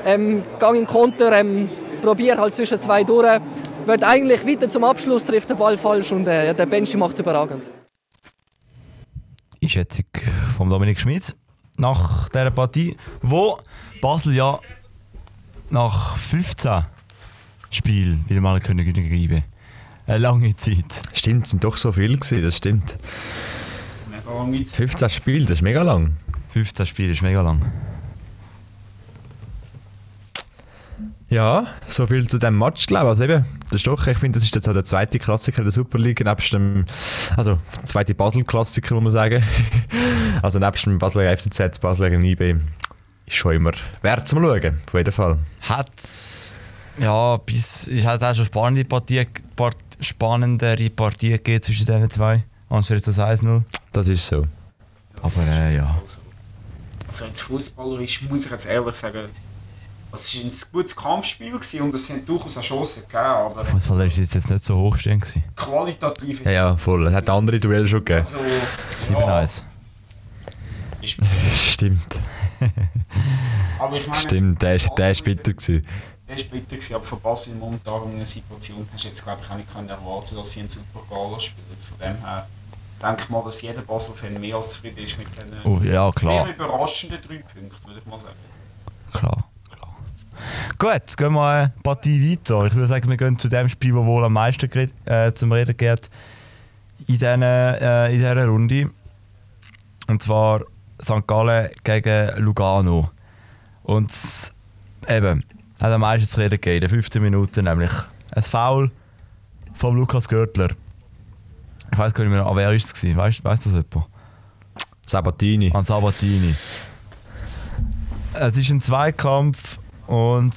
[0.06, 1.70] Ähm, Gang in Konter, ähm,
[2.02, 3.42] probiere halt zwischen zwei durch.
[3.90, 7.20] Wird eigentlich weiter zum Abschluss, trifft den Ball falsch und äh, der Benchi macht es
[7.22, 7.66] überragend.
[9.64, 10.06] Einschätzung
[10.56, 11.36] von Dominik Schmidt
[11.80, 13.58] nach dieser Partie, wo
[14.00, 14.60] Basel ja
[15.72, 16.84] nach 15
[17.72, 19.44] Spielen wieder mal können geben.
[20.06, 21.06] Eine lange Zeit.
[21.14, 22.96] Stimmt, es sind doch so viele gewesen, das stimmt.
[24.24, 26.16] 15 Spiele, das ist mega lang.
[26.50, 27.60] 15 Spiele ist mega lang.
[31.30, 33.10] Ja, so viel zu dem Match, glaube ich.
[33.10, 35.72] Also eben, das ist doch, ich finde, das ist jetzt auch der zweite Klassiker der
[35.72, 36.86] Super League, nebst dem,
[37.38, 39.44] also der zweite Basel-Klassiker, muss man sagen.
[40.42, 42.56] also nebst dem Basler FCZ, Basler gegen IB,
[43.28, 45.38] ist schon immer wert zum Schauen, auf jeden Fall.
[45.68, 45.92] Hat
[46.98, 52.44] ja, bis, es hat auch schon spannende Partie, part, spannendere Partien gegeben zwischen diesen zwei.
[52.70, 53.62] Anstatt jetzt das 1-0.
[53.92, 54.46] Das ist so.
[55.22, 55.96] Aber äh, ja.
[57.08, 59.30] Also als Fußballer ist, muss ich jetzt ehrlich sagen,
[60.12, 64.06] es war ein gutes Kampfspiel gewesen und es haben durchaus auch Chancen gegeben, aber Fußballer
[64.06, 65.44] ist jetzt nicht so hochstehend gewesen.
[65.56, 67.08] qualitativ Ja, ja, voll.
[67.08, 68.20] Es hat andere Duelle schon gegeben.
[68.20, 69.64] Also, ja, 7-1.
[71.02, 71.18] ist,
[71.54, 72.20] Stimmt,
[73.80, 75.86] aber ich meine, stimmt, der ist, der ist bitter gewesen.
[76.28, 79.42] Der ist bitter gewesen, aber von Basel momentan in einer Situation hast du jetzt glaube
[79.44, 81.66] ich auch nicht können erwarten, dass sie einen super Gala spielen.
[81.80, 82.48] Von dem her
[83.02, 86.46] denke ich mal, dass jeder Basel-Fan mehr als zufrieden ist mit den Oh, ja, klar.
[86.46, 88.36] sehr überraschenden drei Punkten, würde ich mal sagen.
[89.14, 89.49] Klar.
[90.80, 92.66] Gut, jetzt gehen wir eine Partie weiter.
[92.66, 95.52] Ich würde sagen, wir gehen zu dem Spiel, das wohl am meisten gered- äh, zum
[95.52, 96.10] Reden geht
[97.00, 98.90] in dieser, äh, in dieser Runde.
[100.08, 100.62] Und zwar
[101.02, 101.28] St.
[101.28, 103.12] Gallen gegen Lugano.
[103.84, 104.54] Und es
[105.10, 105.44] eben,
[105.82, 107.92] hat am meisten zu reden gegeben, in den 15 Minuten, nämlich
[108.34, 108.90] ein Foul
[109.74, 110.70] von Lukas Görtler.
[111.92, 113.16] Ich weiß gar nicht mehr, an wer ist es?
[113.18, 114.08] Weißt weiss das jemand?
[115.06, 115.72] Sabatini.
[115.74, 116.56] an Sabatini.
[118.34, 119.80] Es ist ein Zweikampf
[120.10, 120.56] und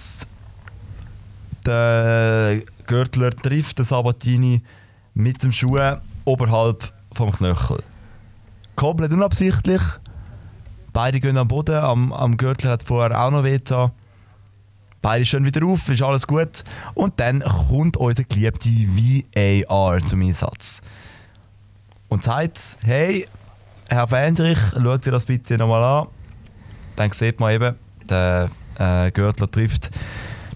[1.67, 4.63] der Gürtler trifft den Sabatini
[5.13, 5.79] mit dem Schuh
[6.25, 7.83] oberhalb vom Knöchel.
[8.77, 9.83] Komplett unabsichtlich.
[10.95, 11.77] Beide gehen am Boden.
[11.77, 13.61] Am, am Gürtler hat vorher auch noch weh.
[15.03, 16.65] Beide stehen wieder auf, ist alles gut.
[16.95, 20.81] Und dann kommt unser geliebter VAR zum Einsatz.
[22.09, 23.29] Und sagt, hey,
[23.91, 26.09] Herr Fendrich, schaut ihr das bitte nochmal an.
[26.97, 27.77] Dann sieht man eben,
[28.09, 28.49] der
[28.83, 29.91] äh, Gürtler trifft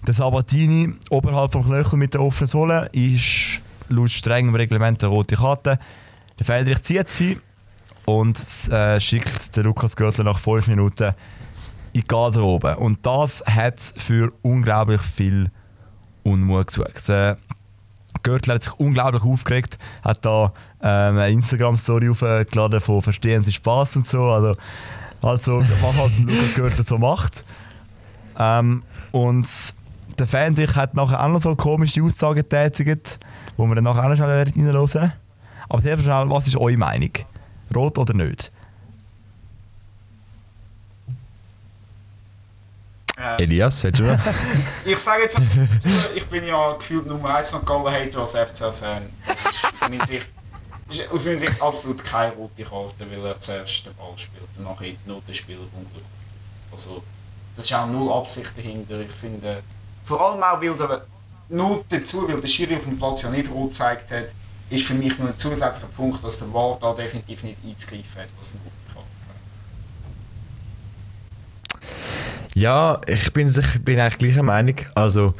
[0.05, 2.89] den Sabatini oberhalb vom Knöchel mit der offenen Sohle.
[2.91, 5.79] Ist laut strengem Reglement eine rote Karte.
[6.39, 7.39] Der Fendrich zieht sie
[8.05, 11.13] und äh, schickt den Lukas Gürtler nach 5 Minuten
[11.93, 12.77] in die Garderobe.
[12.77, 15.49] Und das hat für unglaublich viel
[16.23, 17.07] Unmut gesorgt.
[17.07, 17.37] Der
[18.23, 23.97] Gürtler hat sich unglaublich aufgeregt, hat da ähm, eine Instagram-Story aufgeladen von «Verstehen Sie Spaß»
[23.97, 24.23] und so.
[24.23, 24.55] Also,
[25.21, 27.45] also was halt Lukas Gürtler so macht.
[28.37, 29.47] Ähm, und
[30.19, 33.19] der Fendrich hat nachher auch noch so komische Aussagen getätigt,
[33.55, 35.13] wo wir dann nachher auch noch schnell reinhören werden.
[35.69, 37.11] Aber sehr schnell, was ist eure Meinung?
[37.75, 38.51] Rot oder nicht?
[43.17, 44.03] Äh, Elias, willst du
[44.85, 45.39] ich sage jetzt
[46.15, 47.65] ich bin ja gefühlt Nummer 1 St.
[47.65, 49.01] Gallen Hater als FCL-Fan.
[49.27, 50.27] Aus meiner Sicht,
[51.11, 55.33] aus meiner Sicht absolut keine rote Karte, weil er zuerst den Ball spielt und nachher
[55.33, 56.71] Spieler unglücklich trifft.
[56.71, 57.03] Also,
[57.57, 58.99] das ist auch null Absicht dahinter.
[59.01, 59.63] Ich finde,
[60.03, 61.05] vor allem auch, weil der,
[61.49, 64.27] nur dazu, weil der Schiri auf dem Platz ja nicht rot gezeigt hat,
[64.69, 68.29] ist für mich nur ein zusätzlicher Punkt, dass der VAR da definitiv nicht einzugreifen hat,
[68.37, 68.53] was.
[72.53, 74.75] Ja, ich bin, sich, bin eigentlich gleicher Meinung.
[74.95, 75.35] Also,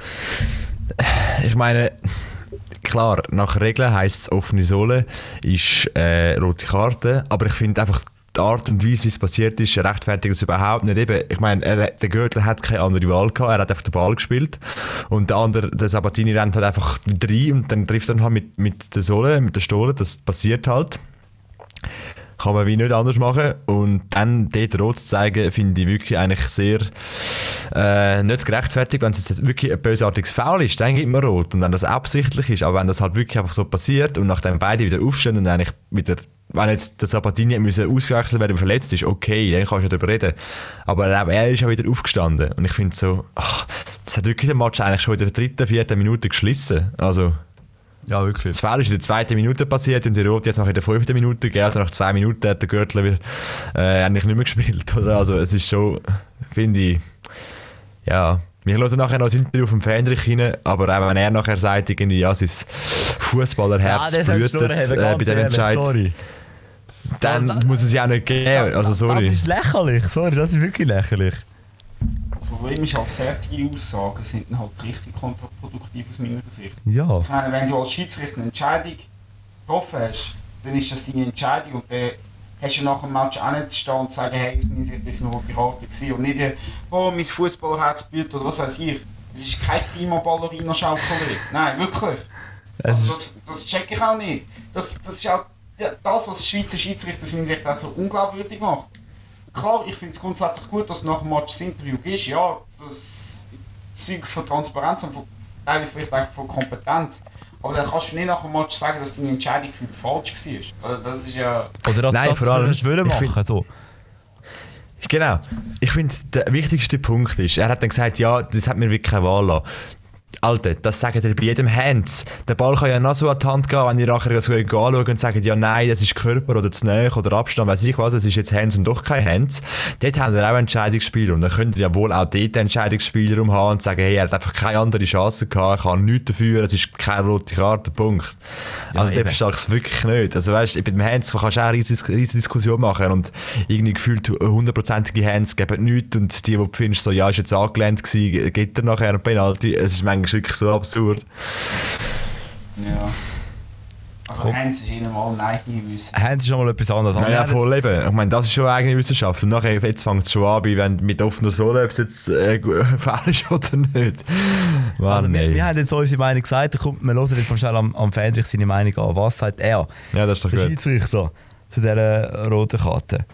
[1.43, 1.91] ich meine,
[2.83, 5.07] klar, nach Regeln heisst es offene Sohle,
[5.41, 8.03] ist äh, rote Karte, aber ich finde einfach
[8.37, 10.97] die Art und Weise, wie es passiert ist, rechtfertigt es überhaupt nicht.
[10.97, 13.91] Eben, ich meine, er, der Gürtel hat keine andere Wahl gehabt, er hat einfach den
[13.91, 14.59] Ball gespielt.
[15.09, 18.57] Und der andere, der Sabatini rennt halt einfach rein und dann trifft er halt mit,
[18.57, 20.99] mit der Sohle, mit der Stohle, das passiert halt
[22.37, 23.55] kann man wie nicht anders machen.
[23.65, 26.79] Und dann dort rot zu zeigen, finde ich wirklich eigentlich sehr
[27.75, 29.01] äh, nicht gerechtfertigt.
[29.01, 31.53] Wenn es jetzt wirklich ein bösartiges Foul ist, dann gibt man rot.
[31.53, 34.59] Und wenn das absichtlich ist, aber wenn das halt wirklich einfach so passiert und nachdem
[34.59, 36.15] beide wieder aufstehen und eigentlich wieder
[36.49, 40.33] wenn jetzt der Sabatini ausgewechselt werden, verletzt ist, okay, dann kannst du darüber reden.
[40.85, 42.53] Aber er ist auch wieder aufgestanden.
[42.53, 43.67] Und ich finde so, ach,
[44.05, 46.93] das hat wirklich den Match eigentlich schon in der dritten, vierten Minute geschlissen.
[46.97, 47.33] Also,
[48.09, 48.53] Ja, wirklich.
[48.53, 50.81] das Foul ist in der zweiten Minute passiert und die Rot jetzt noch in der
[50.83, 51.65] fünften Minute gegeben.
[51.65, 53.17] Also nach zwei Minuten hat der Gürtel wieder,
[53.75, 54.95] äh, eigentlich nicht mehr gespielt.
[54.95, 55.17] Oder?
[55.17, 55.99] Also es ist schon,
[56.51, 56.99] finde ich,
[58.05, 58.39] ja.
[58.63, 61.89] Wir hören nachher noch das Interview vom Fendrich rein, aber auch wenn er nachher sagt,
[61.89, 62.49] irgendwie, ja, sein
[63.19, 66.13] Fußballerherz das blutet äh, bei dem Entscheid, sorry.
[67.19, 68.73] dann Das- muss es ja auch nicht geben.
[68.75, 69.25] Also sorry.
[69.25, 71.33] Das ist lächerlich, sorry, das ist wirklich lächerlich.
[72.37, 76.75] Das Problem ist halt, solche Aussagen sind dann halt richtig kontraproduktiv aus meiner Sicht.
[76.85, 77.21] Ja.
[77.21, 78.95] Ich meine, wenn du als Schiedsrichter eine Entscheidung
[79.65, 82.11] getroffen hast, dann ist das deine Entscheidung und dann
[82.61, 84.85] hast du nach dem Match auch nicht zu stehen und zu sagen, hey, aus meiner
[84.85, 86.11] Sicht war es eine rote Karte gewesen.
[86.13, 86.55] und nicht, äh,
[86.91, 88.99] oh, mein Fußballerherz blutet oder was weiß ich.
[89.33, 92.19] Es ist kein prima ballerina schaukelei Nein, wirklich.
[92.83, 94.45] Also das, das check ich auch nicht.
[94.73, 95.45] Das, das ist auch
[95.79, 98.89] ja, das, was Schweizer Schiedsrichter aus meiner Sicht auch so unglaubwürdig macht.
[99.57, 102.27] Klar, ich finde es grundsätzlich gut, dass nach dem Match das Interview gibst.
[102.27, 103.45] Ja, das
[103.93, 105.23] zeugt von Transparenz und von,
[105.65, 107.21] teilweise vielleicht auch von Kompetenz.
[107.61, 110.33] Aber dann kannst du nicht nach dem Match sagen, dass deine Entscheidung für falsch
[110.81, 110.89] war.
[110.91, 111.69] Also das ist ja...
[111.89, 113.45] oder das, Nein, das, vor allem- das wollen ich find- machen.
[113.45, 113.65] So.
[115.09, 115.39] Genau.
[115.79, 119.11] Ich finde, der wichtigste Punkt ist, er hat dann gesagt, ja, das hat mir wirklich
[119.11, 119.65] keine Wahl lassen.
[120.41, 122.25] Alter, das sagt ihr bei jedem Hands.
[122.47, 125.09] Der Ball kann ja noch so an die Hand gehen, wenn ihr nachher das anschaut
[125.09, 128.13] und sagt, ja nein, das ist Körper oder zu nahe oder Abstand, weiß ich was,
[128.13, 129.61] es ist jetzt Hands und doch kein Hands.
[129.99, 133.71] Dort haben wir auch Entscheidungsspieler und dann könnt ihr ja wohl auch dort Entscheidungsspieler haben
[133.71, 136.73] und sagen, hey, er hat einfach keine andere Chance gehabt, er kann nichts dafür, es
[136.73, 138.35] ist keine rote Karte, Punkt.
[138.93, 140.35] also der verstehe ich es wirklich nicht.
[140.35, 143.31] Also weißt, bei dem Hands kannst du auch eine riesige, riesige Diskussion machen und
[143.67, 147.53] irgendwie gefühlt hundertprozentige Hands geben nichts und die, die du findest, so, ja, ist jetzt
[147.53, 149.73] angelehnt gewesen, geht er nachher ein Penalty.
[149.73, 151.25] Es ist manchmal wirklich so absurd.
[152.77, 153.09] ja.
[154.29, 154.55] Also Komm.
[154.57, 155.59] Hans ist ihnen mal Nein
[155.89, 156.13] wissen.
[156.21, 157.15] Hands ist schon mal etwas anderes.
[157.15, 158.07] Aber Ja, voll eben.
[158.07, 159.41] Ich meine, das ist schon eigene Wissenschaft.
[159.43, 162.59] Und nachher, jetzt fängt es schon an, wenn mit offener Sohle, ob es jetzt äh,
[162.97, 164.25] falsch ist oder nicht.
[164.99, 167.55] Mann, Also wir, wir haben jetzt unsere Meinung gesagt, da kommt, wir hören jetzt mal
[167.55, 169.15] schnell am, am Fendrich seine Meinung an.
[169.15, 170.67] Was sagt er, Ja, das ist doch der gut.
[170.71, 171.31] Schiedsrichter,
[171.69, 173.25] zu dieser roten Karte?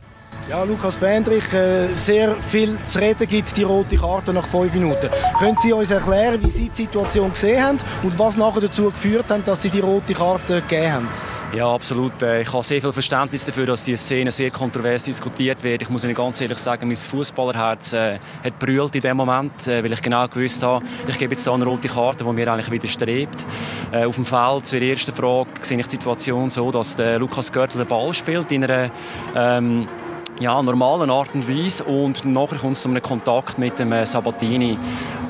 [0.49, 5.10] Ja, Lukas Fendrich, äh, sehr viel zu reden gibt die rote Karte nach fünf Minuten.
[5.39, 9.32] Können Sie uns erklären, wie Sie die Situation gesehen haben und was nachher dazu geführt
[9.32, 11.10] hat, dass Sie die rote Karte gegeben haben?
[11.56, 12.21] Ja, absolut.
[12.21, 15.82] Äh, ich habe sehr viel Verständnis dafür, dass diese Szene sehr kontrovers diskutiert wird.
[15.82, 19.82] Ich muss Ihnen ganz ehrlich sagen, mein Fußballerherz äh, hat brüllt in dem Moment, äh,
[19.82, 23.45] weil ich genau gewusst habe, ich gebe jetzt eine rote Karte, die mir eigentlich widerstrebt.
[23.93, 27.88] Auf dem Feld zur ersten Frage sehe ich die Situation so, dass Lukas Görtl den
[27.88, 28.89] Ball spielt in einer
[29.36, 29.88] ähm,
[30.43, 31.86] ja, normalen Art und Weise.
[31.86, 34.77] Und nachher kommt es zu einem Kontakt mit dem äh, Sabatini.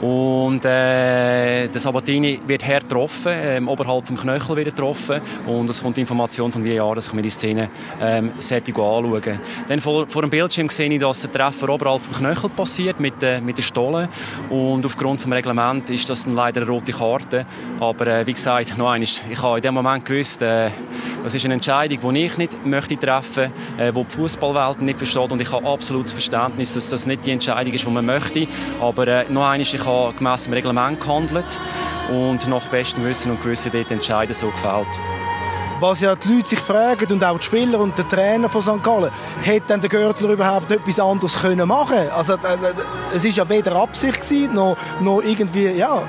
[0.02, 5.22] Und äh, der Sabatini wird hart getroffen, ähm, oberhalb vom Knöchel wird getroffen.
[5.46, 7.70] Und es kommt die Information von VAR, dass ich mir die Szene
[8.02, 9.40] ähm, anschauen.
[9.68, 13.22] Dann vor, vor dem Bildschirm sehe ich, dass der Treffer oberhalb vom Knöchel passiert mit,
[13.22, 14.10] äh, mit der Stolle.
[14.50, 17.46] Und aufgrund des Reglements ist das dann leider eine rote Karte,
[17.80, 20.72] aber äh, wie gesagt, noch einmal, ich habe in dem Moment gewusst, äh,
[21.24, 25.00] das ist eine Entscheidung, die ich nicht möchte treffen möchte, äh, die die Fußballwelt nicht
[25.06, 28.48] versteht und ich habe absolutes Verständnis, dass das nicht die Entscheidung ist, die man möchte,
[28.80, 31.60] aber äh, noch einmal, ich habe gemäss dem Reglement gehandelt
[32.10, 34.88] und nach bestem Wissen und Gewissen dort entscheiden, so gefällt.
[35.84, 38.82] Was ja die Leute sich fragen und auch die Spieler und der Trainer von St.
[38.82, 42.38] Gallen, hätte denn der Görtler überhaupt etwas anderes können machen Also
[43.14, 46.02] es ist ja weder Absicht gewesen, noch, noch irgendwie, ja,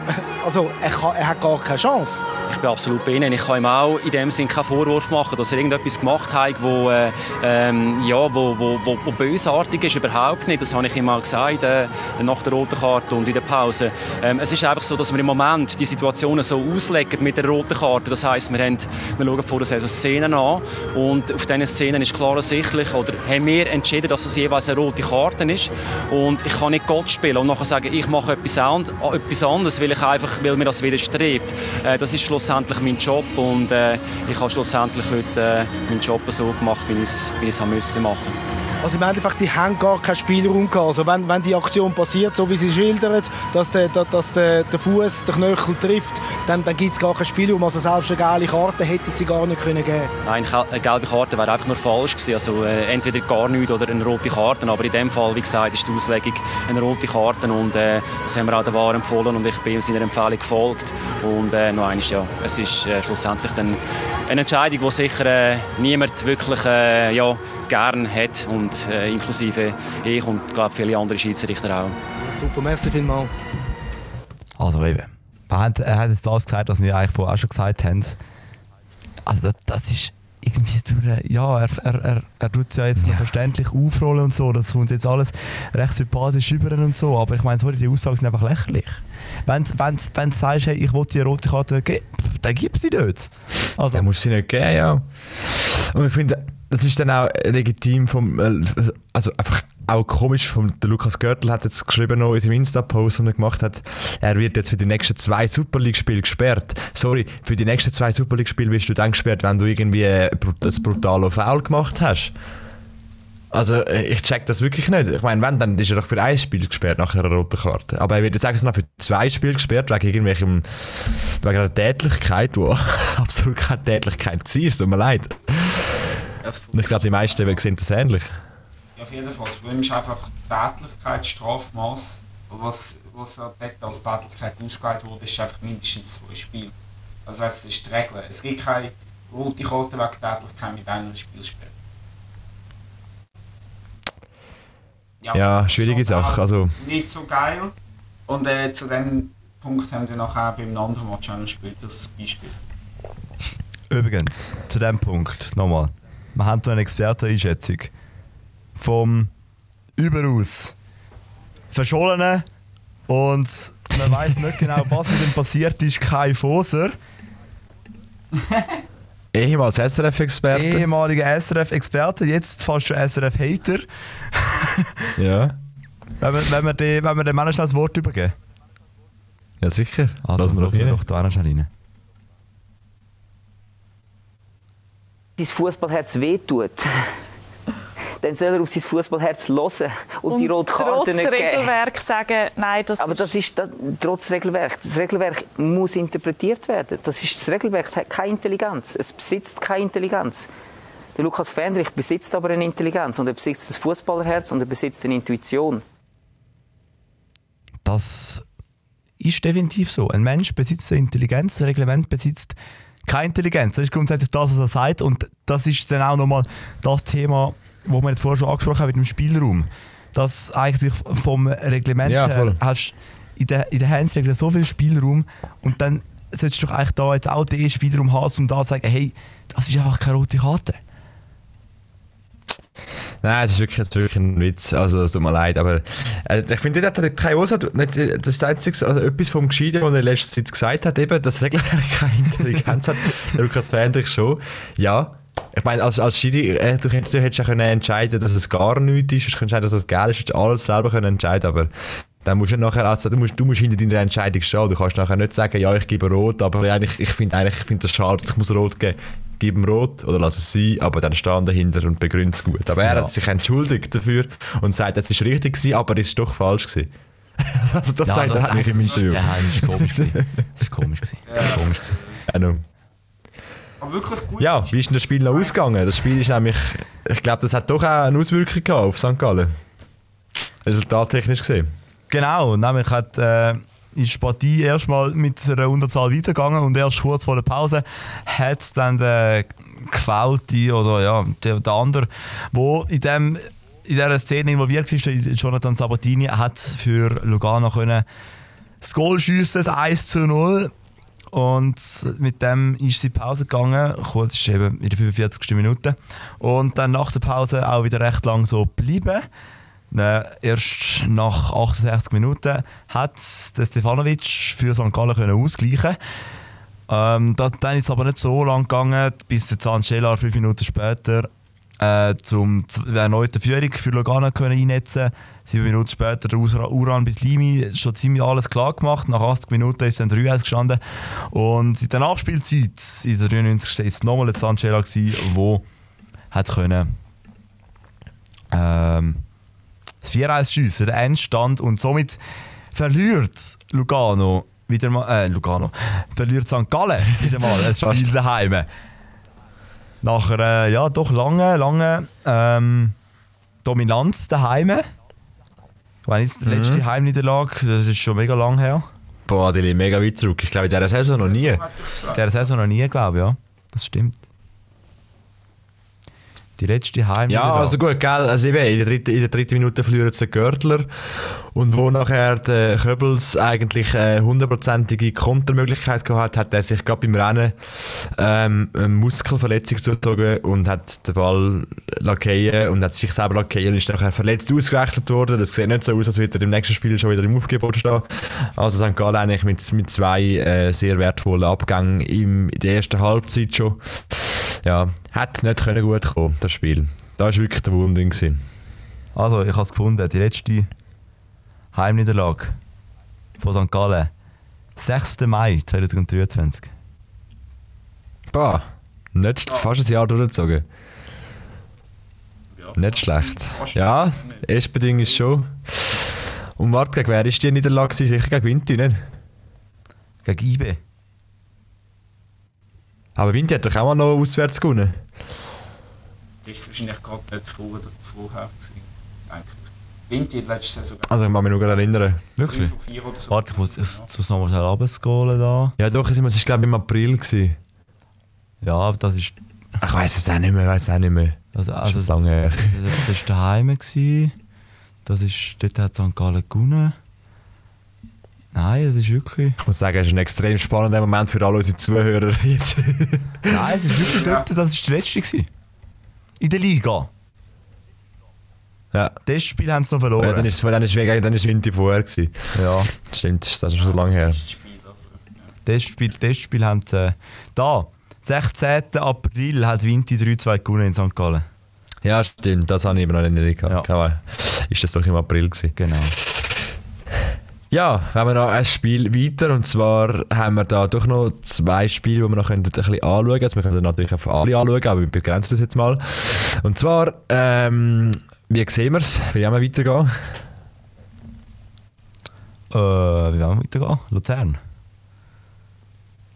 [0.44, 3.32] also er, kann, er hat gar keine Chance ich bin absolut bei Ihnen.
[3.32, 6.62] Ich kann ihm auch in dem Sinne keinen Vorwurf machen, dass er irgendetwas gemacht hat,
[6.62, 7.10] wo, äh,
[7.42, 9.96] ähm, ja, wo, wo, wo, wo, bösartig ist.
[9.96, 10.62] Überhaupt nicht.
[10.62, 11.86] Das habe ich ihm auch gesagt äh,
[12.22, 13.90] nach der roten Karte und in der Pause.
[14.22, 17.46] Ähm, es ist einfach so, dass wir im Moment die Situationen so auslegen mit der
[17.46, 18.10] roten Karte.
[18.10, 18.78] Das heisst, wir, haben,
[19.18, 20.62] wir schauen vor der Saison Szenen an
[20.94, 24.78] und auf diesen Szenen ist klar ersichtlich, oder haben wir entschieden, dass es jeweils eine
[24.78, 25.70] rote Karte ist.
[26.10, 30.02] Und ich kann nicht Gott spielen und nachher sagen, ich mache etwas, anderes, weil, ich
[30.02, 31.54] einfach, weil mir das widerstrebt.
[31.84, 33.98] Äh, das ist schlussendlich mein Job und äh,
[34.30, 38.63] ich habe schlussendlich heute äh, meinen Job so gemacht, wie ich es machen musste.
[38.84, 40.88] Also im Endeffekt, sie haben gar keinen Spielraum gehabt.
[40.88, 44.78] Also wenn, wenn die Aktion passiert, so wie sie schildert, dass der, dass der, der
[44.78, 47.64] Fuß den Knöchel trifft, dann, dann gibt es gar keinen Spielraum.
[47.64, 51.38] Also selbst eine gelbe Karte hätten sie gar nicht können geben Nein, eine gelbe Karte
[51.38, 52.34] wäre einfach nur falsch gewesen.
[52.34, 54.68] Also äh, entweder gar nichts oder eine rote Karte.
[54.68, 56.34] Aber in dem Fall, wie gesagt, ist die Auslegung
[56.68, 59.80] eine rote Karte und äh, das haben wir auch der Wahr empfohlen und ich bin
[59.80, 60.92] seiner Empfehlung gefolgt.
[61.22, 63.74] Und äh, noch eines, ja, es ist äh, schlussendlich dann
[64.28, 67.34] eine Entscheidung, die sicher äh, niemand wirklich äh, ja,
[67.68, 69.74] gern hat und äh, inklusive
[70.04, 71.90] ich und glaube viele andere Schiedsrichter auch.
[72.36, 73.28] Super, merci vielmals.
[74.58, 75.02] Also eben,
[75.48, 78.04] er hat, er hat jetzt das gesagt, was wir eigentlich vorher auch schon gesagt haben.
[79.24, 80.12] Also das, das ist
[80.44, 83.10] irgendwie durch, ja, er, er, er, er tut es ja jetzt ja.
[83.10, 85.32] noch verständlich aufrollen und so, das kommt jetzt alles
[85.72, 88.86] recht sympathisch über und so, aber ich meine, sorry, die Aussagen sind einfach lächerlich.
[89.46, 92.04] Wenn, wenn, wenn du sagst, hey, ich will die rote Karte geben,
[92.42, 93.30] dann gib sie nicht.
[93.76, 95.02] Also, dann musst du sie nicht geben, ja.
[95.94, 98.66] Und ich finde, das ist dann auch legitim vom, äh,
[99.12, 103.20] also einfach auch komisch, vom, der Lukas Görtl hat jetzt geschrieben noch in seinem Insta-Post,
[103.20, 103.80] den er gemacht hat,
[104.20, 106.74] er wird jetzt für die nächsten zwei Super League-Spiele gesperrt.
[106.92, 110.04] Sorry, für die nächsten zwei Super League-Spiele wirst du dann gesperrt, wenn du irgendwie
[110.58, 112.32] das brutale Foul gemacht hast.
[113.50, 115.06] Also äh, ich check das wirklich nicht.
[115.06, 118.00] Ich meine, wenn, dann ist er doch für ein Spiel gesperrt nach einer roten Karte.
[118.00, 120.64] Aber er wird jetzt extra noch für zwei Spiele gesperrt, wegen irgendwelchem,
[121.42, 122.68] wegen einer Tätlichkeit, die
[123.16, 124.62] absolut keine Tätlichkeit war.
[124.62, 125.28] Es tut mir leid.
[126.72, 128.22] Und ich glaube, die meisten sehen das ähnlich.
[128.96, 129.46] Ja, auf jeden Fall.
[129.46, 132.24] Das Problem ist einfach Tätlichkeit, Strafmaß.
[132.50, 136.70] Was, was dort als Tätlichkeit ausgelegt wurde, ist einfach mindestens zwei Spiele.
[137.26, 138.24] Also das heißt, das ist die Regel.
[138.28, 138.92] Es gibt keine
[139.32, 141.70] rote Karte wegen Tätlichkeit mit einer Spielsperre.
[145.22, 146.40] Ja, ja schwierige so Sache.
[146.40, 146.68] Also.
[146.86, 147.72] Nicht so geil.
[148.26, 152.08] Und äh, zu dem Punkt haben wir nachher beim anderen Match auch noch gespielt, das
[152.08, 152.50] Beispiel.
[153.88, 155.88] Übrigens, zu dem Punkt nochmal
[156.34, 157.78] wir haben hier eine Experteneinschätzung
[158.74, 159.28] vom
[159.96, 160.74] überaus
[161.68, 162.42] verschollenen
[163.06, 166.90] und man weiß nicht genau, was mit ihm passiert ist, Kai Foser.
[169.34, 170.62] Ehemals SRF-Experte.
[170.62, 173.78] Ehemaliger SRF-Experte, jetzt fast schon SRF-Hater.
[175.18, 175.54] ja.
[176.20, 178.32] Wenn wir, wenn, wir die, wenn wir dem Mann schnell das Wort übergeben.
[179.60, 180.08] Ja, sicher.
[180.22, 181.66] Also, lassen wir doch da schnell rein.
[185.36, 186.70] Dein Fußballherz wehtut,
[188.20, 189.92] dann soll er auf sein Fußballherz hören
[190.22, 191.44] und, und die rote Karte nicht geben.
[191.44, 193.70] Regelwerk sagen, nein, das Aber ist das ist das,
[194.00, 194.80] trotz Regelwerk.
[194.82, 196.98] Das Regelwerk muss interpretiert werden.
[197.02, 198.96] Das ist das Regelwerk hat keine Intelligenz.
[198.98, 200.48] Es besitzt keine Intelligenz.
[201.16, 205.04] Der Lukas Fendrich besitzt aber eine Intelligenz und er besitzt das Fußballerherz und er besitzt
[205.04, 205.82] eine Intuition.
[207.84, 208.42] Das
[209.18, 210.08] ist definitiv so.
[210.08, 212.54] Ein Mensch besitzt eine Intelligenz, ein Reglement besitzt
[213.06, 213.76] keine Intelligenz.
[213.76, 215.02] Das ist grundsätzlich das, was er sagt.
[215.02, 216.42] Und das ist dann auch nochmal
[216.80, 217.54] das Thema,
[217.86, 219.64] wo wir jetzt vorher schon angesprochen haben mit dem Spielraum,
[220.12, 222.94] dass eigentlich vom Reglement Ja, her hast
[223.36, 225.24] in der, in der Handsregel so viel Spielraum
[225.62, 228.70] und dann solltest du doch eigentlich da jetzt auch den Spielraum haben, um da zu
[228.70, 229.12] sagen, hey,
[229.48, 230.74] das ist einfach keine rote Karte.
[233.22, 234.72] Nein, es ist wirklich, es ist wirklich ein Witz.
[234.74, 235.56] Also, es tut mir leid.
[235.58, 235.80] Aber
[236.28, 237.36] äh, ich finde, dort hat keine
[237.74, 237.96] nicht- Das
[238.34, 241.22] ist das Einzige, also etwas vom Gescheiten, was er in letzter Zeit gesagt hat, eben,
[241.22, 242.96] dass Regelwerk keine Intelligenz hat.
[243.38, 244.40] Lukas Fendrich schon.
[244.76, 245.14] Ja.
[245.56, 248.48] Ich meine, als, als Schiri, äh, du, hättest- du hättest ja können entscheiden dass es
[248.48, 249.26] gar nichts ist.
[249.26, 250.16] Du könntest entscheiden, dass es geil ist.
[250.18, 251.68] Du hättest alles selber können entscheiden aber
[252.24, 254.68] dann musst du nachher, also du musst, du musst hinter deiner Entscheidung stehen.
[254.68, 257.64] Du kannst nachher nicht sagen, ja, ich gebe rot, aber eigentlich, ich finde eigentlich, ich
[257.64, 258.98] finde das schade, ich muss rot geben.
[259.38, 262.70] Gib ihm rot oder lass es sein, aber dann stehen dahinter und begründet es gut.
[262.70, 263.02] Aber er Ja.
[263.02, 264.24] hat sich entschuldigt dafür
[264.62, 266.90] und sagt, es ist richtig gewesen, aber es ist doch falsch gewesen.
[267.74, 269.12] also das Ja, sagt das- er eigentlich im das- Interview.
[269.12, 270.26] Ja, das ist komisch gewesen.
[270.54, 271.18] Das ist komisch gewesen.
[271.34, 271.98] Das ist komisch gewesen.
[272.32, 272.54] Genau.
[273.80, 274.40] Aber wirklich gut.
[274.40, 275.84] Ja, wie ist denn das Spiel noch ausgegangen?
[275.84, 276.56] Das Spiel ist nämlich,
[277.10, 279.18] ich glaube, das hat doch auch eine Auswirkung gehabt auf St.
[279.18, 279.48] Gallen.
[280.64, 281.66] Resultattechnisch gesehen.
[282.14, 283.54] Genau, nämlich hat, äh,
[283.96, 287.82] ist die Partie erstmal mit einer Unterzahl weitergegangen und erst kurz vor der Pause
[288.24, 289.44] hat dann der
[289.90, 292.06] Gefaulte oder ja, der, der andere,
[292.52, 293.36] der in, dem,
[293.82, 298.04] in dieser Szene involviert war, Jonathan Sabatini, hat für Lugano können
[298.78, 300.70] das Goal schiessen, das 1 zu 0.
[301.32, 301.80] Und
[302.20, 303.92] mit dem ist sie Pause gegangen.
[304.04, 305.56] Kurz ist eben in der 45.
[305.56, 305.96] Minute.
[306.38, 309.20] Und dann nach der Pause auch wieder recht lang so geblieben.
[309.96, 314.92] Äh, erst nach 68 Minuten hat der Stefanovic für St.
[314.92, 315.96] Gallen können ausgleichen
[316.88, 320.64] ähm, da, Dann ist es aber nicht so lang gegangen, bis der Zancella fünf Minuten
[320.64, 321.28] später
[321.78, 325.10] äh, zum z- erneuten Führung für Lugano können einnetzen
[325.44, 329.08] Sieben Minuten später der Uran bis Limi schon ziemlich alles klar gemacht.
[329.08, 330.78] Nach 80 Minuten ist dann 3-1 gestanden.
[331.30, 333.86] Und in der Nachspielzeit, in der 93.
[333.86, 334.82] ist es nochmal der Zancella,
[335.34, 335.62] wo
[336.30, 336.96] hat können
[338.52, 339.16] ähm,
[340.04, 342.18] das 4-1 schiessen, der Endstand und somit
[342.72, 345.70] verliert Lugano wieder mal, äh, Lugano,
[346.16, 346.68] verliert St.
[346.70, 348.64] Gallen wieder mal ein Spiel daheim.
[350.02, 352.92] Nach einer, ja, doch lange, lange ähm,
[353.62, 354.70] Dominanz daheim.
[356.02, 356.84] Ich meine, jetzt die letzte Mhm.
[356.84, 358.82] Heimniederlage, das ist schon mega lang her.
[359.26, 360.42] Boah, die liegen mega weit zurück.
[360.44, 361.46] Ich glaube, in dieser Saison noch nie.
[361.46, 361.58] In
[362.14, 363.36] dieser Saison noch nie, glaube ich, ja.
[363.70, 364.16] Das stimmt.
[366.64, 367.28] Die letzte Heim.
[367.28, 370.28] Ja, also gut, gell, also eben, in der dritten, in der dritten Minute verliert der
[370.28, 370.86] Görtler
[371.52, 377.06] und wo nachher der Köbels eigentlich eine hundertprozentige Kontermöglichkeit gehabt hat, hat er sich gerade
[377.06, 377.52] beim Rennen
[378.16, 381.66] ähm, eine Muskelverletzung zugezogen und hat den Ball
[381.98, 385.38] lackieren und hat sich selber lackieren und ist nachher verletzt ausgewechselt worden.
[385.38, 387.76] Das sieht nicht so aus, als würde er im nächsten Spiel schon wieder im Aufgebot
[387.76, 388.00] stehen.
[388.56, 388.96] Also St.
[388.96, 393.80] Gallen eigentlich mit, mit zwei äh, sehr wertvollen Abgängen im, in der ersten Halbzeit schon.
[394.64, 396.88] Ja, hat nicht können gut kommen, das Spiel.
[397.16, 398.10] Da war wirklich der Wurmding.
[398.10, 398.40] gewesen.
[399.14, 400.08] Also, ich habe es gefunden.
[400.08, 400.66] Die letzte
[401.76, 402.48] Heimniederlage
[403.38, 403.70] von St.
[403.70, 404.08] Gallen.
[404.76, 405.20] 6.
[405.20, 406.64] Mai 2023.
[408.32, 408.62] Boah,
[409.12, 410.64] nicht fast ein Jahr durchgezogen.
[412.74, 413.40] nicht schlecht.
[413.74, 414.10] Ja,
[414.48, 415.46] erste Bedingung ist schon.
[416.56, 417.94] Und warte, gegen wer ist die Niederlage?
[417.94, 418.96] Sicher gegen Vinti, nicht?
[420.24, 420.76] Gegen IB.
[423.14, 424.92] Aber Vinti hat doch auch mal noch auswärts gewonnen.
[426.44, 428.74] Das ist wahrscheinlich gerade nicht vor, vorher gewesen,
[429.30, 430.10] denke ich.
[430.10, 432.14] Vinti hat letzte Saison Also ich kann mich nur gerade erinnern.
[432.36, 432.68] Wirklich?
[432.68, 433.30] von vier oder so.
[433.30, 435.72] Warte, ich muss muss nochmal schnell runterscrollen da.
[435.78, 437.16] Ja doch, es war glaube ich im April.
[437.16, 437.56] Gewesen.
[438.60, 439.34] Ja, aber das ist.
[439.82, 441.36] Ich weiß es auch nicht mehr, weiß auch nicht mehr.
[441.54, 442.52] Also, Das also ist lange her.
[443.08, 443.68] Das war daheim.
[443.68, 444.32] gewesen.
[445.04, 446.14] Das ist, dort hat St.
[446.14, 446.92] Gallen gewonnen.
[448.54, 449.52] Nein, es ist wirklich.
[449.58, 452.76] Ich muss sagen, es ist ein extrem spannender Moment für alle unsere Zuhörer jetzt.
[453.42, 455.20] Nein, es ist wirklich dort, das ist der letzte.
[455.20, 455.46] Gewesen.
[456.38, 457.08] In der Liga.
[458.92, 459.10] ja.
[459.24, 460.28] Das Spiel haben sie noch verloren.
[460.28, 462.32] Ja, dann ist dann ist dann ist Vinti vorher gewesen.
[462.60, 462.84] Ja.
[463.12, 464.30] Stimmt, das ist schon so lange her.
[464.30, 465.08] Spiel, also.
[465.64, 467.08] Das Spiel, das Spiel haben sie.
[467.08, 467.12] Äh,
[467.56, 467.88] da,
[468.20, 468.84] 16.
[468.98, 471.14] April hat Vinti 3-2 gewonnen in St.
[471.14, 471.42] Gallen.
[472.04, 473.88] Ja, stimmt, das habe ich eben noch in Erinnerung gehabt.
[473.88, 474.22] Ja.
[474.70, 475.72] Ist das doch im April gewesen.
[475.74, 475.96] Genau.
[477.74, 481.88] Ja, haben wir noch ein Spiel weiter und zwar haben wir da doch noch zwei
[481.88, 483.42] Spiele, die wir noch ein bisschen anschauen können.
[483.42, 485.98] Also wir können natürlich auf alle anschauen, aber wir begrenzen das jetzt mal.
[486.62, 488.12] Und zwar, ähm,
[488.48, 489.20] wie sehen wir es?
[489.32, 490.08] Wie wollen wir weitergehen?
[492.70, 493.98] Äh, wie wollen wir weitergehen?
[494.10, 494.58] Luzern.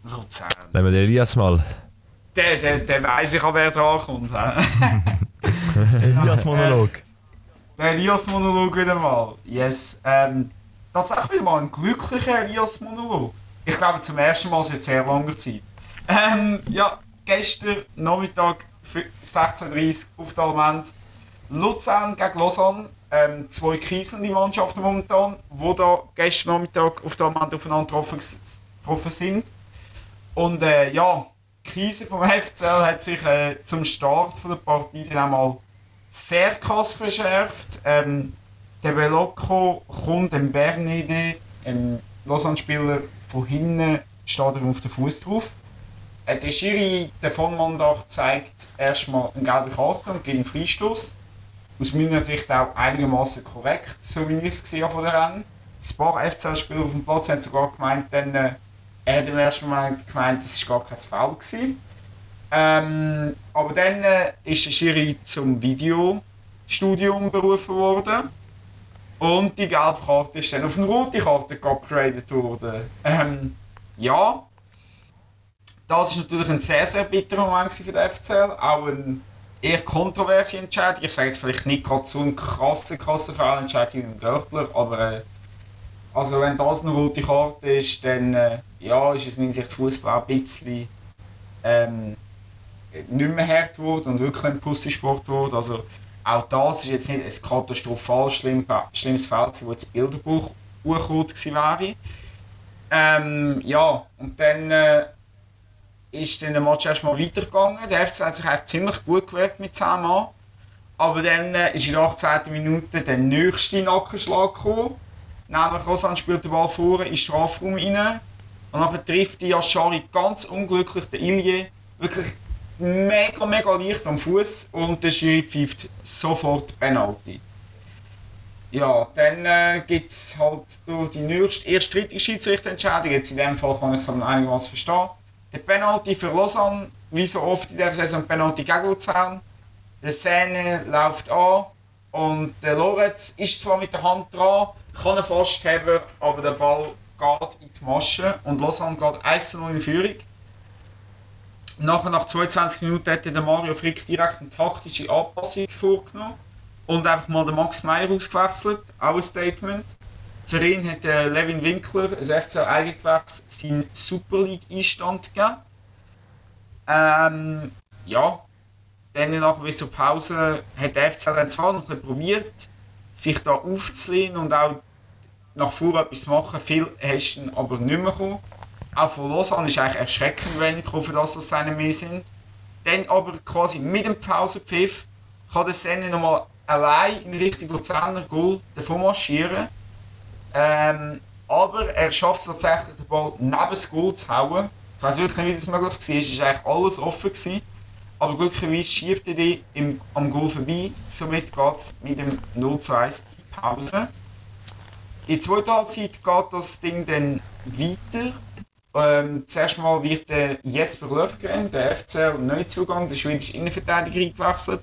[0.03, 0.49] Luzern.
[0.73, 1.63] Nehmen wir den Elias mal.
[2.35, 4.29] Der, der, der weiss ich auch, wer dran kommt.
[6.01, 6.89] Elias Monolog.
[7.77, 9.35] Der Elias-Monolog wieder mal.
[9.45, 10.01] Yes.
[10.03, 10.51] Ähm,
[11.03, 13.33] tatsächlich mal ein glücklicher Elias-Monolog.
[13.65, 15.61] Ich glaube zum ersten Mal seit sehr langer Zeit.
[16.07, 20.93] Ähm, ja, gestern Nachmittag für 16.30 Uhr auf der Almend.
[21.49, 22.89] Luzern gegen Lausanne.
[23.11, 29.11] Ähm, zwei kriselnde Mannschaften momentan, die da gestern Nachmittag auf der Moment aufeinander getroffen, getroffen
[29.11, 29.51] sind.
[30.35, 31.25] Und äh, ja,
[31.65, 35.57] die Krise vom FCL hat sich äh, zum Start von der Partie dann einmal
[36.09, 37.79] sehr krass verschärft.
[37.83, 38.33] Ähm,
[38.83, 45.53] der Velocco kommt dem Bernide, ein Lausanne-Spieler, von hinten steht er auf den Fuß drauf.
[46.25, 51.15] Äh, der Schiri, der von Mandach, zeigt erstmal eine gelbe Karte und gibt einen Freistoß.
[51.79, 55.43] Aus meiner Sicht auch einigermaßen korrekt, so wie ich es gesehen habe von der Rennen.
[55.43, 58.51] Ein paar FCL-Spieler auf dem Platz haben sogar gemeint, dann, äh,
[59.05, 61.35] er hat im ersten Moment gemeint, das war gar kein Foul.
[61.35, 61.81] Gewesen.
[62.51, 68.29] Ähm, aber dann äh, ist der Schiri zum Videostudium berufen worden.
[69.19, 72.89] Und die gelbe Karte ist dann auf eine rote Karte geupgradet worden.
[73.03, 73.55] Ähm,
[73.97, 74.43] ja,
[75.87, 78.55] das ist natürlich ein sehr, sehr bitterer Moment für den FCL.
[78.59, 79.19] Auch eine
[79.61, 81.03] eher kontroverse Entscheidung.
[81.03, 85.21] Ich sage jetzt vielleicht nicht gerade so eine krasse, krasse Fehlentscheidung im Görtler, aber äh,
[86.13, 90.21] also wenn das eine rote Karte ist, dann äh, ja, ist aus meiner Sicht Fußball
[90.21, 90.87] ein bisschen
[91.63, 92.15] ähm,
[93.09, 95.55] nicht mehr hart geworden und wirklich ein Pussy-Sport geworden.
[95.55, 95.83] Also,
[96.23, 100.51] auch das ist jetzt nicht ein katastrophal schlimm, schlimmes Fall, wo das Bilderbuch
[100.83, 101.95] urrot gewesen wäre.
[102.91, 105.05] Ähm, ja, und dann äh,
[106.11, 107.77] ist dann der Match erstmal weitergegangen.
[107.89, 110.27] Der FC hat sich eigentlich ziemlich gut gewehrt mit 10 Mann.
[110.97, 112.51] Aber dann äh, ist in der 18.
[112.51, 114.95] Minute der nächste Nackenschlag gekommen.
[115.47, 118.19] Nämlich Rosan spielt den Ball vor in den Strafraum rein.
[118.71, 121.67] Und dann trifft die Yashari ganz unglücklich den Ilje.
[121.97, 122.33] Wirklich
[122.79, 127.39] mega, mega leicht am Fuß und der Schiri pfeift sofort Penalty.
[128.71, 133.55] Ja, dann äh, gibt es halt durch die nächste, erste strittige Schiedsrichterentscheidung, jetzt in dem
[133.55, 135.09] Fall kann ich es aber einigermaßen verstehen,
[135.51, 139.41] der Penalty für Lausanne, wie so oft in dieser Saison Penalty gegen Luzern.
[140.01, 141.65] Der Szene läuft an
[142.11, 144.67] und der Lorenz ist zwar mit der Hand dran,
[145.01, 149.71] kann ihn festhalten, aber der Ball geht in die Masche und Lausanne geht 1 0
[149.71, 150.15] in Führung.
[151.81, 156.33] Nachher, nach 22 Minuten, hat der Mario Frick direkt eine taktische Anpassung vorgenommen
[156.85, 158.81] und einfach mal den Max Meyer ausgewechselt.
[158.99, 159.85] Auch ein Statement.
[160.45, 165.57] Für ihn hat äh, Levin Winkler, ein FCL Eigengewächs, seinen Super League-Einstand gegeben.
[166.87, 167.71] Ähm,
[168.05, 168.39] ja,
[169.13, 172.67] dann nachher bis zur Pause hat der FCL dann zwar noch probiert,
[173.13, 174.81] sich da aufzulehnen und auch
[175.55, 176.59] nach vorne etwas zu machen.
[176.59, 178.39] Viel hast du aber nicht mehr gekommen.
[178.99, 182.25] Auch von Lausanne ist eigentlich erschreckend wenig für das, dass seine mehr sind.
[182.83, 185.05] Dann aber quasi mit dem Pausenpfiff
[185.53, 189.69] kann der Senne nochmal allein in Richtung Luzerner Goal davon marschieren.
[190.53, 194.69] Ähm, aber er schafft es tatsächlich, den Ball neben das Goal zu hauen.
[194.97, 196.15] Ich weiß wirklich nicht, wie das möglich war.
[196.17, 197.29] Es war eigentlich alles offen.
[197.29, 197.61] Gewesen.
[198.19, 200.91] Aber glücklicherweise schiebt er die im, am Goal vorbei.
[201.07, 204.09] Somit geht es mit dem 0 zu 1 in Pause.
[205.25, 208.33] In der zweiten Halbzeit geht das Ding dann weiter.
[208.95, 214.81] Ähm, zuerst mal wird der Jesper Löfgren, der FCL Neuzugang, der schwedische Innenverteidiger, eingewechselt.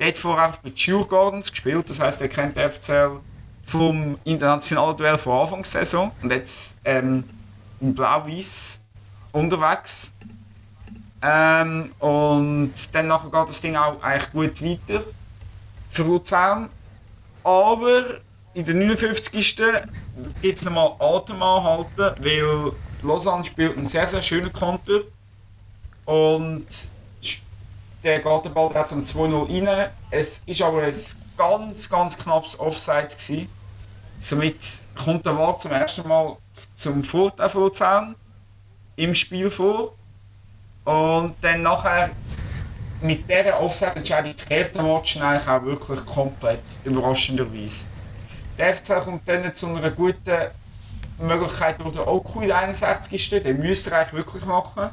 [0.00, 3.20] Der hat vorher einfach bei Jure Gardens gespielt, das heisst, er kennt den FCL
[3.64, 7.24] vom internationalen Duell von Anfang der Saison und jetzt ähm,
[7.80, 8.80] in Blau-Weiß
[9.32, 10.12] unterwegs.
[11.22, 15.04] Ähm, und dann nachher geht das Ding auch eigentlich gut weiter
[15.88, 16.68] für Luzern.
[17.42, 18.20] Aber
[18.54, 19.56] in der 59.
[20.40, 22.72] gibt es nochmal Atem anhalten, weil
[23.02, 25.00] Lausanne spielt einen sehr, sehr schönen Konter.
[26.04, 26.66] Und
[28.02, 29.90] der geht der Ball zum 2-0 rein.
[30.10, 30.94] Es war aber ein
[31.36, 33.08] ganz, ganz knappes Offside.
[33.08, 33.48] Gewesen.
[34.18, 34.56] Somit
[34.94, 36.36] kommt der Wahl zum ersten Mal
[36.74, 38.14] zum Vorteil von Luzern
[38.96, 39.94] im Spiel vor.
[40.84, 42.10] Und dann nachher
[43.02, 47.88] mit dieser Offside-Entscheidung kehrt der Match eigentlich auch wirklich komplett überraschenderweise.
[48.56, 50.50] Der FC kommt dann zu einer guten
[51.18, 53.30] Möglichkeit durch den Oku in der 61.
[53.30, 54.90] Den müsst ihr eigentlich wirklich machen.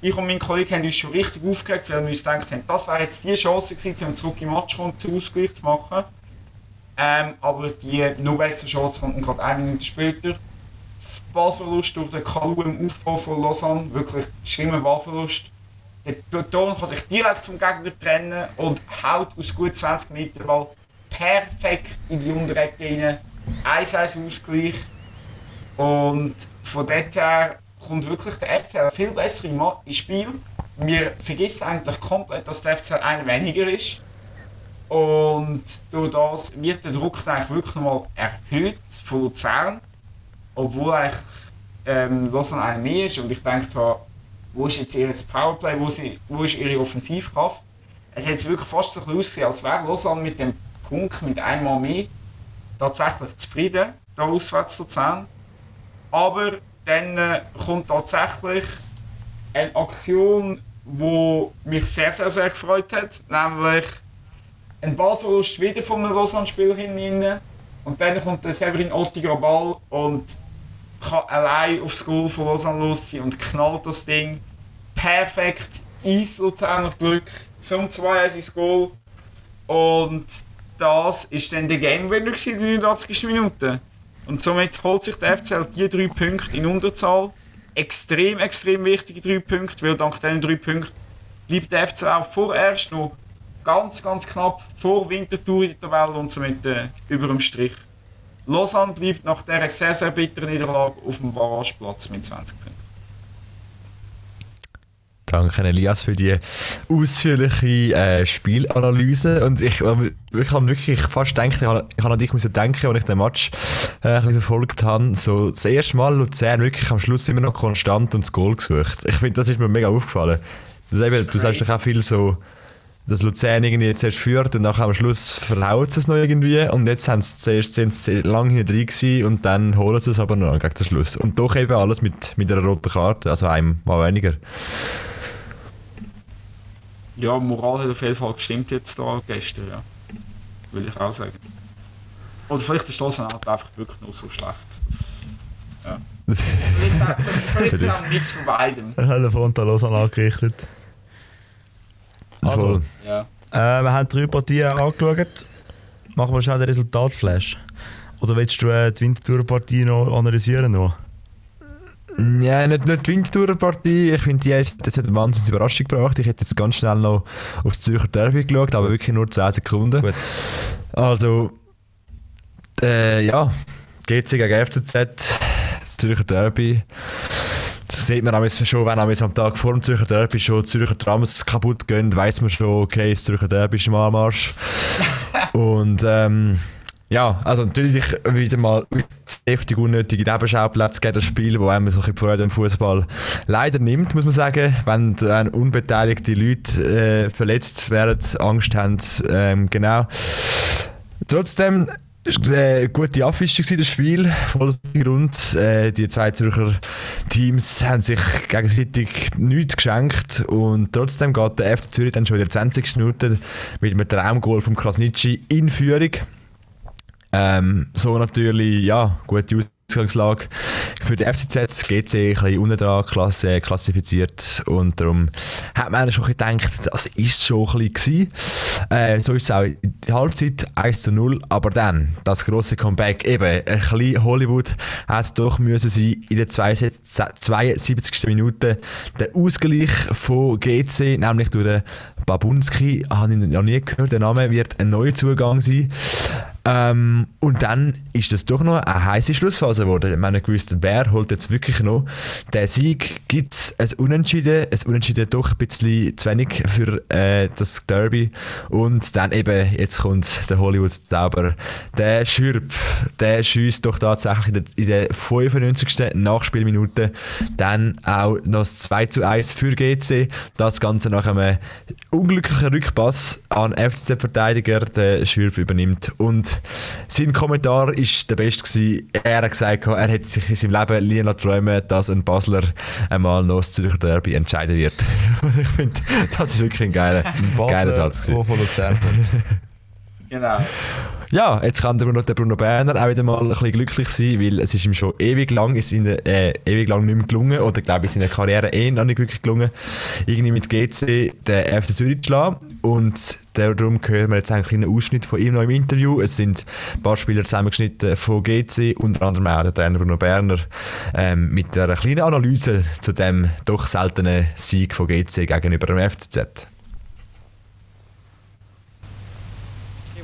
[0.00, 2.86] Ich und mein Kollege haben uns schon richtig aufgeregt, weil wir uns gedacht haben, das
[2.86, 6.04] wäre jetzt die Chance gewesen, um zurück im Match kommen, den Ausgleich zu machen.
[6.96, 10.34] Ähm, aber die noch bessere Chance kommt gerade eine Minute später.
[11.32, 15.46] Ballverlust durch den Kalu im Aufbau von Lausanne, wirklich schlimmer Ballverlust.
[16.04, 20.66] Der Beton kann sich direkt vom Gegner trennen und haut aus gut 20 Metern Ball
[21.10, 23.18] perfekt in die Unterecke rein.
[23.64, 24.74] 1-1 Ausgleich.
[25.78, 29.48] Und von dort her kommt wirklich der FCL viel besser
[29.84, 30.28] ins Spiel.
[30.76, 34.02] Wir vergessen eigentlich komplett, dass der FCL ein weniger ist.
[34.88, 39.80] Und durch das wird der Druck eigentlich wirklich nochmal erhöht von Luzern.
[40.54, 41.22] Obwohl eigentlich
[41.86, 43.18] ähm, Lausanne ein mehr ist.
[43.18, 43.96] Und ich denke,
[44.52, 47.62] wo ist jetzt ihr Powerplay, wo, sie, wo ist ihre Offensivkraft?
[48.18, 50.54] es hat wirklich fast so ein ausgesehen, als wäre Lausanne mit dem
[50.88, 52.06] Punkt, mit einmal mehr,
[52.78, 55.26] tatsächlich zufrieden, da auswärts zu Luzern.
[56.10, 58.64] Aber dann äh, kommt tatsächlich
[59.52, 63.84] eine Aktion, die mich sehr, sehr, sehr gefreut hat, nämlich
[64.80, 67.40] ein Ballverlust wieder von einem Lausanne-Spieler hinein.
[67.84, 70.38] Und dann kommt der Severin Ottiger Ball und
[71.00, 74.40] kann allein aufs Goal von Lausanne losziehen und knallt das Ding
[74.94, 77.24] perfekt ins Luzerner Glück
[77.58, 78.90] zum 2-1 ins Goal.
[79.66, 80.26] Und
[80.78, 83.24] das war dann der Game Winner in der 89.
[83.24, 83.80] Minute.
[84.28, 87.30] Und somit holt sich der FCL die drei Punkte in Unterzahl.
[87.74, 90.92] Extrem, extrem wichtige drei Punkte, weil dank diesen drei Punkten
[91.48, 93.16] bleibt der FCL auch vorerst noch
[93.64, 97.72] ganz, ganz knapp vor Winterthur in der Tabelle und somit äh, über dem Strich.
[98.46, 102.77] Lausanne bleibt nach dieser sehr, sehr bitteren Niederlage auf dem Barrageplatz mit 20 Punkten.
[105.30, 106.36] Danke Elias für die
[106.88, 112.32] ausführliche äh, Spielanalyse und ich, äh, ich habe wirklich fast gedacht, ich habe, an dich
[112.32, 113.50] müssen denken, als ich den Match
[114.02, 117.52] äh, ein bisschen verfolgt habe, so das erste Mal Luzern wirklich am Schluss immer noch
[117.52, 119.04] konstant und das Goal gesucht.
[119.04, 120.38] Ich finde, das ist mir mega aufgefallen.
[120.90, 122.38] Das eben, du sagst doch auch viel so,
[123.08, 126.86] dass Luzern irgendwie jetzt erst führt und nachher am Schluss verlaut es noch irgendwie und
[126.86, 130.20] jetzt haben sie zuerst sind sie lange hinten drin gewesen und dann holen sie es
[130.20, 131.16] aber noch gegen den Schluss.
[131.16, 134.34] Und doch eben alles mit, mit einer roten Karte, also einem mal weniger.
[137.18, 139.82] Ja, Moral hat auf jeden Fall gestimmt jetzt da gestern, ja.
[140.72, 141.32] Will ich auch sagen.
[142.48, 144.54] Oder vielleicht ist das einfach wirklich nur so schlecht.
[144.86, 145.26] Das,
[145.84, 145.98] ja.
[146.34, 148.92] vielleicht, ist auch nichts von beidem.
[148.96, 150.66] Er hat den Front an Lausanne angerichtet.
[152.42, 153.22] Also, Ja.
[153.50, 155.46] äh, wir haben drei Partien angeschaut.
[156.14, 157.56] Machen wir schnell den Resultatflash.
[158.20, 160.72] Oder willst du äh, die Winterthur-Partie noch analysieren?
[160.72, 160.96] Noch?
[162.40, 164.10] Ja, nicht, nicht die Winterthur-Partie.
[164.10, 166.18] Ich finde, die hat- das hat eine wahnsinnige Überraschung gebracht.
[166.18, 167.24] Ich hätte jetzt ganz schnell noch
[167.62, 170.02] aufs Zürcher Derby geschaut, aber wirklich nur 10 Sekunden.
[170.02, 170.14] Gut.
[170.92, 171.52] Also,
[172.82, 173.52] äh, ja,
[174.06, 175.38] GC gegen FCZ,
[175.96, 176.82] Zürcher Derby.
[177.86, 181.46] Das sieht man auch schon, wenn am Tag vor dem Zürcher Derby schon Zürcher Trams
[181.46, 184.54] kaputt gehen, weiß man schon, okay, das Zürcher Derby ist im Anmarsch.
[185.52, 186.58] Und ähm,
[187.10, 188.86] ja, also natürlich wieder mal
[189.46, 193.06] heftig unnötige Nebenschauplätze gegen das Spiel, wo einem so ein Freude am Fußball
[193.46, 194.76] leider nimmt, muss man sagen.
[194.84, 196.82] Wenn äh, unbeteiligte Leute
[197.26, 198.98] äh, verletzt werden, Angst haben,
[199.28, 200.06] ähm, genau.
[201.28, 201.88] Trotzdem
[202.50, 205.54] äh, gute gewesen, das Spiel, voll Grund.
[205.54, 206.74] Äh, die zwei Zürcher
[207.30, 212.42] Teams haben sich gegenseitig nichts geschenkt und trotzdem geht der FC Zürich dann schon in
[212.42, 212.96] der 20.
[212.96, 213.38] Minute
[213.80, 216.10] mit einem Traumgoal vom Krasnitschi in Führung.
[217.32, 220.48] Ähm, so natürlich, ja, gute Ausgangslage
[221.00, 225.30] für die FCZ, GC ein bisschen unten klasse, klassifiziert und darum
[225.74, 228.30] hat man schon gedacht, das ist schon ein bisschen.
[228.90, 232.76] Äh, so ist es auch in der Halbzeit 1 zu 0, aber dann das große
[232.76, 234.74] Comeback, eben ein bisschen Hollywood
[235.06, 238.26] hat es doch müssen sein in der 72.
[238.26, 238.78] Minute
[239.18, 241.82] der Ausgleich von GC, nämlich durch
[242.26, 245.90] Babunski, habe ich noch nie gehört, der Name wird ein neuer Zugang sein.
[246.64, 250.12] Ähm, und dann ist das doch noch eine heiße Schlussphase geworden.
[250.12, 252.04] Ich meine, gewusst, wer holt jetzt wirklich noch
[252.52, 253.22] den Sieg?
[253.28, 254.66] Gibt es ein Unentschieden?
[254.70, 258.30] Ein Unentschieden doch ein bisschen zu wenig für äh, das Derby.
[258.68, 261.54] Und dann eben, jetzt kommt der Hollywood-Zauber.
[261.96, 262.72] Der Schürp,
[263.20, 266.14] der schießt doch tatsächlich in der, in der 95.
[266.14, 267.12] Nachspielminute
[267.56, 270.28] dann auch noch das 2 zu 1 für GC.
[270.56, 271.58] Das Ganze nach einem
[272.10, 276.12] unglücklichen Rückpass an FCZ-Verteidiger, der Schürp übernimmt.
[276.18, 276.57] Und
[277.08, 279.10] sein Kommentar ist der beste gewesen.
[279.22, 282.62] Er hat gesagt, er hätte sich in seinem Leben nie noch träumen dass ein Basler
[283.10, 284.94] einmal noch das Zürcher Derby entscheiden wird.
[285.42, 286.00] Und ich finde,
[286.36, 287.24] das ist wirklich ein geiler,
[287.56, 288.26] geiler Satz.
[288.26, 288.44] gewesen.
[288.44, 289.30] von Luzern kommt.
[290.28, 290.58] Genau.
[291.30, 294.40] Ja, jetzt kann der Bruno, der Bruno Berner auch wieder mal ein bisschen glücklich sein,
[294.40, 297.26] weil es ist ihm schon ewig lang, ist in der, äh, ewig lang nicht mehr
[297.26, 299.70] gelungen, oder glaube ich, in seiner Karriere eh noch nicht wirklich gelungen,
[300.26, 302.56] irgendwie mit GC den FC Zürich zu schlagen.
[302.80, 306.20] Und darum hören wir jetzt einen kleinen Ausschnitt von ihm noch im Interview.
[306.20, 306.64] Es sind
[306.94, 310.58] ein paar Spieler zusammengeschnitten von GC, unter anderem auch der Trainer Bruno Berner,
[311.14, 316.68] ähm, mit einer kleinen Analyse zu dem doch seltenen Sieg von GC gegenüber dem FCZ.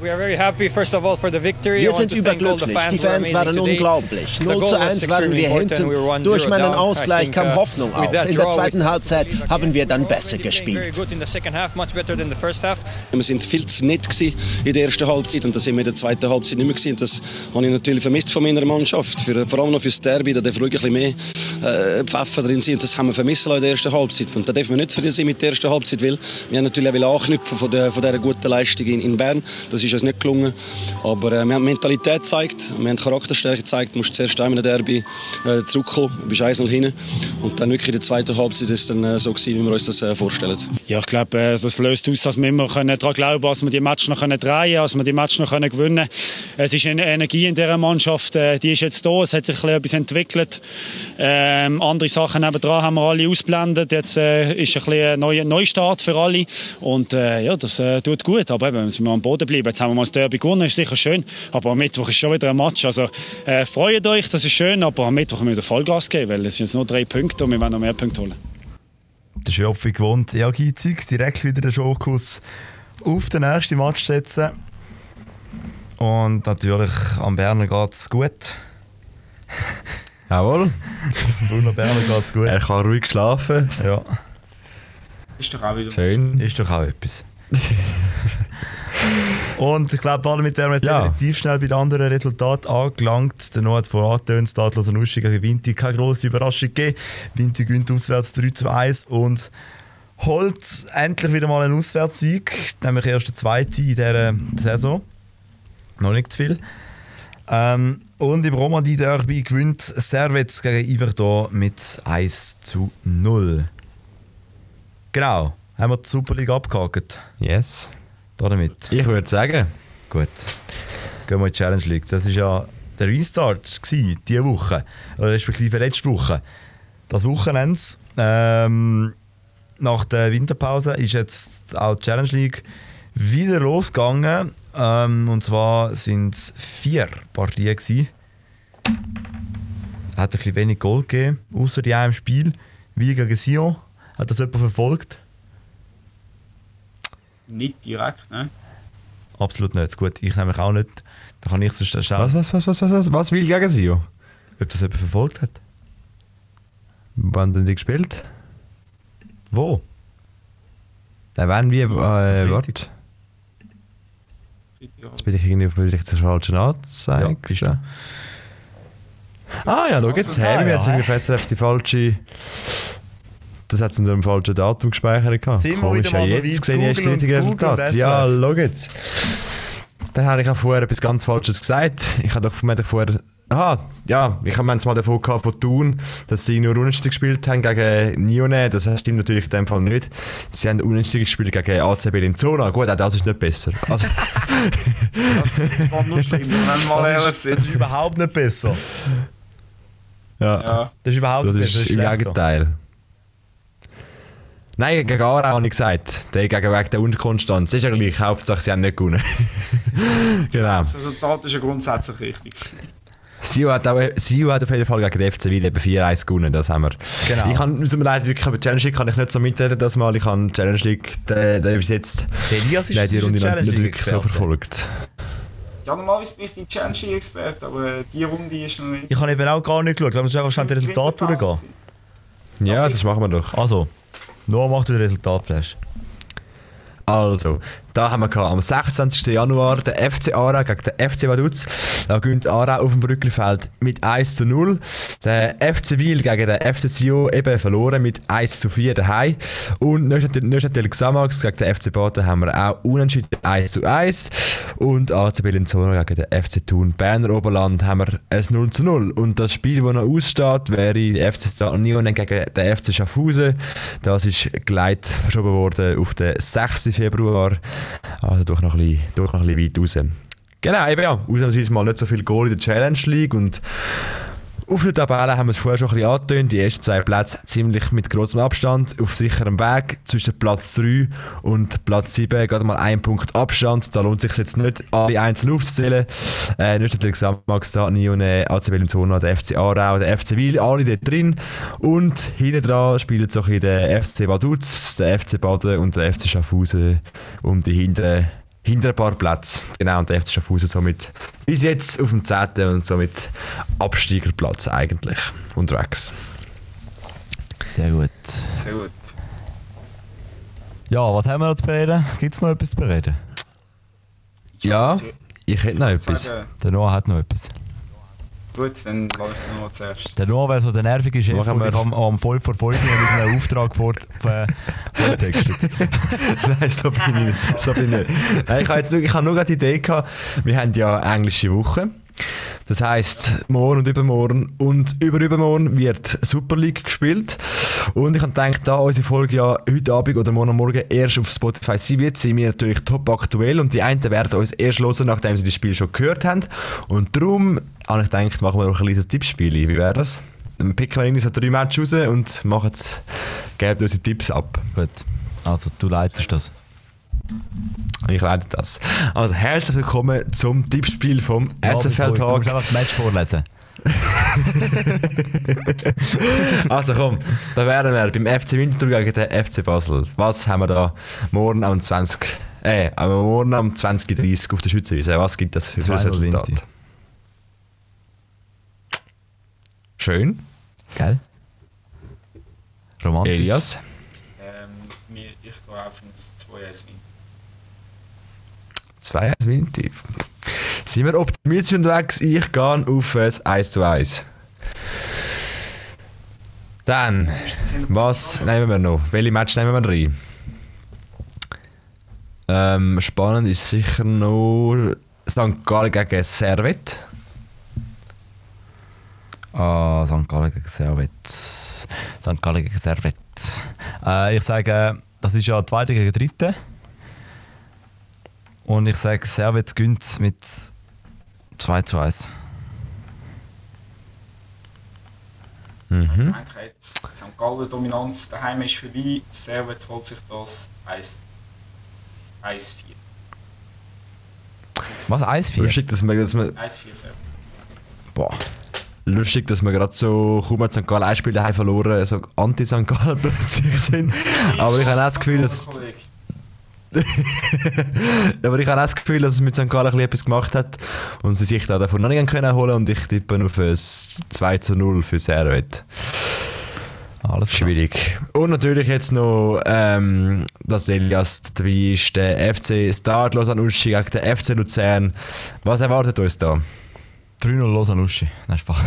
[0.04, 2.78] Wir sind überglücklich.
[2.90, 4.38] Die Fans waren unglaublich.
[4.38, 5.90] The 0 goal zu was 1 waren wir hinten.
[5.90, 8.06] We were 1-0 Durch meinen Ausgleich kam uh, Hoffnung auf.
[8.06, 10.96] In der zweiten we- Halbzeit haben wir dann besser Very gespielt.
[13.12, 14.06] Wir sind viel zu nett
[14.64, 16.96] in der ersten Halbzeit und das sind wir in der zweiten Halbzeit nicht mehr gewesen.
[16.96, 17.20] Das
[17.54, 19.20] habe ich natürlich vermisst von meiner Mannschaft.
[19.20, 21.08] Für, vor allem noch fürs Derby, da darf ruhig ein bisschen mehr
[21.62, 22.74] äh, Pfeffer drin sind.
[22.74, 24.36] Und das haben wir vermissen lassen in der ersten Halbzeit.
[24.36, 26.18] Und da dürfen wir nicht zufrieden sein mit der ersten Halbzeit, weil
[26.50, 29.42] wir haben natürlich auch anknüpfen von, der, von dieser guten Leistung in, in Bern.
[29.70, 30.52] Das ist uns nicht gelungen.
[31.02, 33.94] Aber äh, wir haben Mentalität gezeigt, wir haben Charakterstärke gezeigt.
[33.94, 35.04] Du musst zuerst einmal in der Derby
[35.44, 36.92] äh, zurückkommen, bist 1 hinten.
[37.42, 39.72] Und dann wirklich in der zweiten Halbzeit ist es dann äh, so gewesen, wie wir
[39.72, 40.56] uns das äh, vorstellen.
[40.86, 43.70] Ja, ich glaube, äh, das löst aus, dass wir immer können daran glauben dass wir
[43.70, 46.08] die Match noch können drehen dass wir die Match noch können gewinnen.
[46.56, 49.62] Es ist eine Energie in dieser Mannschaft, äh, die ist jetzt da, es hat sich
[49.62, 50.60] etwas entwickelt.
[51.18, 53.92] Ähm, andere Sachen nebendran haben wir alle ausblendet.
[53.92, 56.44] Jetzt äh, ist ein, bisschen ein neuer Neustart für alle.
[56.80, 58.50] Und äh, ja, das äh, tut gut.
[58.50, 60.76] Aber eben, wenn wir am Boden bleiben, jetzt haben wir mal das Derby gewonnen, ist
[60.76, 61.24] sicher schön.
[61.50, 62.84] Aber am Mittwoch ist schon wieder ein Match.
[62.84, 63.08] Also
[63.44, 64.82] äh, freut euch, das ist schön.
[64.84, 67.44] Aber am Mittwoch müssen wir wieder Vollgas geben, weil es sind jetzt nur drei Punkte
[67.44, 68.34] und wir wollen noch mehr Punkte holen.
[69.34, 72.40] Der Schöpf wie gewohnt ehrgeizig, direkt wieder den Schokus
[73.04, 74.52] auf den nächsten Match setzen.
[75.98, 78.54] Und natürlich am Berner geht es gut.
[80.30, 80.70] Jawohl.
[81.48, 82.46] Bruno Berner geht es gut.
[82.46, 83.68] Er kann ruhig schlafen.
[83.82, 84.02] Ja.
[85.38, 86.38] Ist doch auch wieder Schön.
[86.38, 87.24] Ist doch auch etwas.
[89.64, 91.00] Und ich glaube, damit wären wir jetzt Ja.
[91.02, 93.54] relativ schnell bei den anderen Resultaten angelangt.
[93.54, 95.74] Der Noah hat es vorhin angetönt, Stadlos und Uschi gegen Vinti.
[95.74, 96.96] Keine grosse Überraschung gegeben.
[97.34, 99.50] Vinti gewinnt auswärts 3 zu 1 und
[100.18, 102.52] holt endlich wieder mal einen Auswärtssieg.
[102.82, 105.02] Nämlich erst der zweite in dieser Saison.
[105.98, 106.58] Noch nicht zu viel.
[107.48, 113.68] Ähm, und im Romandie Derby gewinnt Servets gegen Iverdor mit 1 zu 0.
[115.12, 117.20] Genau, haben wir die Super League abgehakt.
[117.38, 117.88] Yes.
[118.36, 118.92] Damit.
[118.92, 119.66] Ich würde sagen.
[120.10, 120.28] Gut.
[121.26, 122.08] Gehen wir in die Challenge League.
[122.08, 122.68] Das war ja
[122.98, 124.84] der Restart gewesen, diese Woche.
[125.18, 126.42] Oder respektive letzte Woche.
[127.08, 127.80] Das Wochenende.
[128.16, 129.14] Ähm,
[129.78, 132.62] nach der Winterpause ist jetzt auch die Challenge League
[133.14, 134.52] wieder losgegangen.
[134.76, 137.76] Ähm, und zwar sind es vier Partien.
[137.76, 138.08] Gewesen.
[140.16, 142.52] Hat ein bisschen wenig Goal gegeben, außer die einem Spiel.
[142.94, 143.76] Wie gegen Sion.
[144.16, 145.18] Hat das jemand verfolgt?
[147.46, 148.48] Nicht direkt, ne?
[149.38, 149.96] Absolut nicht.
[149.96, 151.04] Gut, ich nämlich auch nicht.
[151.40, 152.02] Da kann ich so schnell.
[152.02, 154.02] Was, was, was, was, was, was, was will gegen Sio?
[154.60, 155.60] Ob das jemand verfolgt hat?
[157.16, 158.24] Wann denn die gespielt?
[159.50, 159.82] Wo?
[161.36, 162.72] Nein, wann, wie, äh, warte.
[164.80, 167.24] Jetzt bin ich irgendwie auf der falschen Anzeige.
[167.24, 167.78] Ja, bist du.
[169.64, 172.16] Ah ja, schau jetzt Also, her, wir haben irgendwie auf SRF die falsche...
[173.68, 175.42] Das hat es unter dem falschen Datum gespeichert.
[175.42, 175.58] gehabt.
[175.60, 177.96] Sind wir Komisch, wieder mal ja, so jetzt weit, sehe ich erst Google Google Resultate.
[177.96, 178.90] Ja, schau jetzt.
[180.12, 182.02] Dann habe ich auch vorher etwas ganz Falsches gesagt.
[182.22, 183.20] Ich habe doch wir doch vorher...
[183.50, 187.46] Aha, ja, ich habe es mal davon gehabt von Thun, dass sie nur unentschieden gespielt
[187.46, 188.70] haben gegen Nione.
[188.70, 190.08] Das stimmt natürlich in dem Fall nicht.
[190.50, 192.70] Sie haben unentschieden gespielt gegen ACB in Zona.
[192.70, 193.72] Gut, auch das ist nicht besser.
[193.88, 194.06] Also,
[195.78, 198.76] Das war nur schlimm, wir Das ist, das ist überhaupt nicht besser.
[200.40, 200.60] ja.
[200.62, 200.90] Ja.
[201.02, 201.80] Das ist überhaupt Das nicht besser.
[201.80, 202.16] ist im schlechter.
[202.16, 202.74] Gegenteil.
[204.76, 206.34] Nein, gegen Aarau habe ich gesagt.
[206.34, 207.72] Der gegen wegen der Unterkonstanz.
[207.72, 208.18] Ist ja gleich.
[208.18, 209.22] Hauptsache, sie haben nicht gewonnen.
[210.52, 210.78] genau.
[210.78, 212.54] Das Resultat ist ja grundsätzlich richtig.
[213.42, 216.52] Sio hat, auch, Sio hat auf jeden Fall gegen den FC Wil eben 4-1 gewonnen.
[216.52, 216.90] Das haben wir.
[217.28, 217.50] Genau.
[217.50, 219.78] Ich kann, es tut mir leid, wirklich, aber Challenge League kann ich nicht so mitreden
[219.78, 220.16] das Mal.
[220.16, 223.78] Ich habe Challenge League, der, der bis jetzt Der Elias ist, die Runde nicht League
[223.78, 224.28] wirklich so Experte.
[224.28, 224.88] verfolgt.
[225.84, 229.04] Ja, normalerweise bin ich die Challenge League-Experte, aber äh, die Runde ist noch nicht.
[229.10, 230.14] Ich habe eben auch gar nicht geschaut.
[230.14, 231.58] Lass uns einfach schnell die Resultate durchgehen.
[232.60, 233.52] Ja, das machen wir doch.
[233.52, 233.88] Also,
[234.46, 235.76] Noah macht den Resultatflash.
[237.06, 237.60] Also,
[237.94, 239.26] da haben wir am 26.
[239.26, 241.64] Januar den FC Aarau gegen den FC Vaduz.
[242.08, 244.80] Da gewinnt Aarau auf dem Brückelfeld mit 1 zu 0.
[245.22, 249.36] Der FC Wil gegen den FC Sio eben verloren mit 1 zu 4 daheim.
[249.78, 254.28] Und Neuchâtel Xamax gegen den FC Baden haben wir auch unentschieden 1 zu 1.
[254.76, 259.12] Und AC Bellinzona gegen den FC Thun Berner Oberland haben wir ein 0 zu 0.
[259.12, 263.54] Und das Spiel, das noch aussteht, wäre FC Stade Union gegen den FC Schaffhausen.
[264.02, 266.90] Das ist geleit verschoben worden auf den 6.
[266.92, 267.52] Februar.
[268.22, 269.98] Also doch noch ein bisschen, doch noch ein bisschen weit raus.
[270.60, 271.20] Genau, eben ja.
[271.28, 273.60] Ausnahmsweise mal nicht so viel Goal in der Challenge League und
[274.66, 276.52] auf der Tabelle haben wir es vorher schon ein bisschen angetönt.
[276.52, 281.08] Die ersten zwei Plätze ziemlich mit großem Abstand auf sicherem Weg zwischen Platz 3
[281.42, 282.48] und Platz 7.
[282.48, 283.94] Gerade mal ein Punkt Abstand.
[283.94, 286.06] Da lohnt es sich jetzt nicht, alle einzeln aufzuzählen.
[286.58, 290.58] Äh, nicht natürlich Max Dani und äh, AC Bellinzona, der FC Aarau, der FC Wil,
[290.58, 291.36] alle dort drin.
[291.80, 296.26] Und hinten dran spielen so ein der FC Vaduz, der FC Baden und der FC
[296.26, 297.00] Schaffhausen
[297.42, 298.26] um die hinteren
[298.64, 299.64] hinter ein paar Plätze.
[299.78, 301.12] Genau, und der FC Schaffhausen somit
[301.46, 302.48] bis jetzt auf dem 10.
[302.66, 303.28] und somit
[303.78, 305.18] Absteigerplatz eigentlich
[305.54, 306.12] unterwegs.
[307.54, 308.10] Sehr gut.
[308.26, 308.90] Sehr gut.
[310.90, 312.04] Ja, was haben wir noch zu bereden?
[312.18, 313.14] Gibt es noch etwas zu bereden?
[314.60, 314.96] Ja,
[315.44, 316.30] ich hätte noch etwas.
[316.62, 317.48] Der Noah hat noch etwas.
[318.56, 320.16] Gut, dann lasse ich noch zuerst.
[320.18, 323.20] Der Noah, wer so der nervige Chef, Machen wir- am, am 5 vor 5 mit
[323.22, 324.46] einem Auftrag vor, vor,
[324.94, 325.70] vortextet.
[326.60, 327.60] Nein, so bin ich nicht.
[327.60, 328.10] So bin ich nicht.
[328.60, 330.08] Ich habe jetzt nur, ich habe nur gerade die Idee gehabt,
[330.44, 331.88] wir haben ja englische Woche.
[332.66, 337.36] Das heisst, morgen und übermorgen und überübermorgen wird Super League gespielt.
[337.92, 341.28] Und ich habe gedacht, da unsere Folge ja heute Abend oder morgen Morgen erst auf
[341.28, 345.06] Spotify sein wird, sind wir natürlich top aktuell und die einen werden uns erst hören,
[345.06, 346.40] nachdem sie das Spiel schon gehört haben.
[346.88, 349.52] Und darum habe ich gedacht, machen wir noch ein kleines Tippspiel.
[349.52, 350.22] Wie wäre das?
[350.56, 352.72] Dann picken wir irgendwie so drei Matches raus und machen,
[353.58, 354.58] geben unsere Tipps ab.
[354.74, 354.88] Gut,
[355.44, 356.52] also du leitest das.
[358.08, 358.80] Ich leite das.
[359.14, 362.14] Also herzlich willkommen zum Tippspiel vom Ja, SFL wieso?
[362.14, 363.44] Du musst einfach das Match vorlesen.
[366.68, 367.18] Also komm,
[367.54, 370.06] da wären wir beim FC Winterthur gegen den FC Basel.
[370.16, 370.94] Was haben wir da
[371.32, 372.38] morgen am 20.
[372.62, 375.18] Äh, aber morgen am 20.30 auf der Schützenwiese.
[375.18, 376.64] Was gibt das für, ein 2-0 Resultat?
[379.98, 380.38] Schön.
[380.96, 381.18] Gell?
[383.04, 383.32] Romantisch.
[383.32, 383.78] Elias.
[384.40, 384.70] Ähm,
[385.14, 385.52] ich gehe
[385.86, 386.84] auf ein 2-1
[389.12, 389.20] Win.
[389.20, 389.90] 2 1 Winti.
[390.84, 392.20] Sind wir optimistisch unterwegs?
[392.20, 394.24] Ich gehe auf ein 1 zu 1.
[396.84, 397.30] Dann,
[397.88, 399.00] was nehmen wir noch?
[399.10, 400.16] Welche Match nehmen wir rein?
[402.46, 404.94] Ähm, spannend ist sicher noch
[405.28, 405.64] St.
[405.64, 406.98] Gallen gegen Servet.
[409.54, 410.28] Ah, St.
[410.28, 411.10] Gallen gegen Servet.
[411.26, 412.42] St.
[412.42, 413.16] Gallen gegen Servet.
[414.04, 416.54] Äh, ich sage, das ist ja zweite gegen dritte.
[418.64, 420.36] Und ich sage, Servet gönnt mit
[421.58, 422.28] 2 zu 1.
[425.90, 426.16] Ich Mhm.
[426.16, 427.36] denke jetzt, St.
[427.38, 429.20] Gallen Dominanz daheim ist vorbei.
[429.30, 431.22] Servet holt sich das 1
[432.42, 432.94] 1-4.
[435.08, 435.62] Was, 1-4?
[435.62, 437.16] Lustig, dass wir, dass wir, 1-4 Servet.
[438.14, 438.30] Boah.
[439.06, 440.86] lustig, dass wir gerade so, kaum hat St.
[440.86, 442.86] Gallen ein Spiel daheim verloren, so anti-St.
[442.86, 444.12] Gallen plötzlich sind.
[444.58, 445.66] Aber ich habe auch das Gefühl, dass...
[445.66, 445.94] Kollege.
[448.42, 449.68] Aber ich habe auch das Gefühl, dass es mit St.
[449.68, 450.78] Gallen etwas gemacht hat
[451.22, 454.58] und sie sich da davon noch nicht können holen und ich tippe auf ein 2
[454.58, 455.84] zu 0 für Servet.
[457.22, 457.68] Alles klar.
[457.68, 458.18] Schwierig.
[458.32, 464.10] Und natürlich jetzt noch, ähm, dass Elias dabei ist, der FC Start Lausanne Uschi gegen
[464.10, 465.14] den FC Luzern.
[465.64, 466.60] Was erwartet uns da?
[467.42, 468.28] 3-0 Lausanne Uschi.
[468.46, 468.78] Nein, Spaß.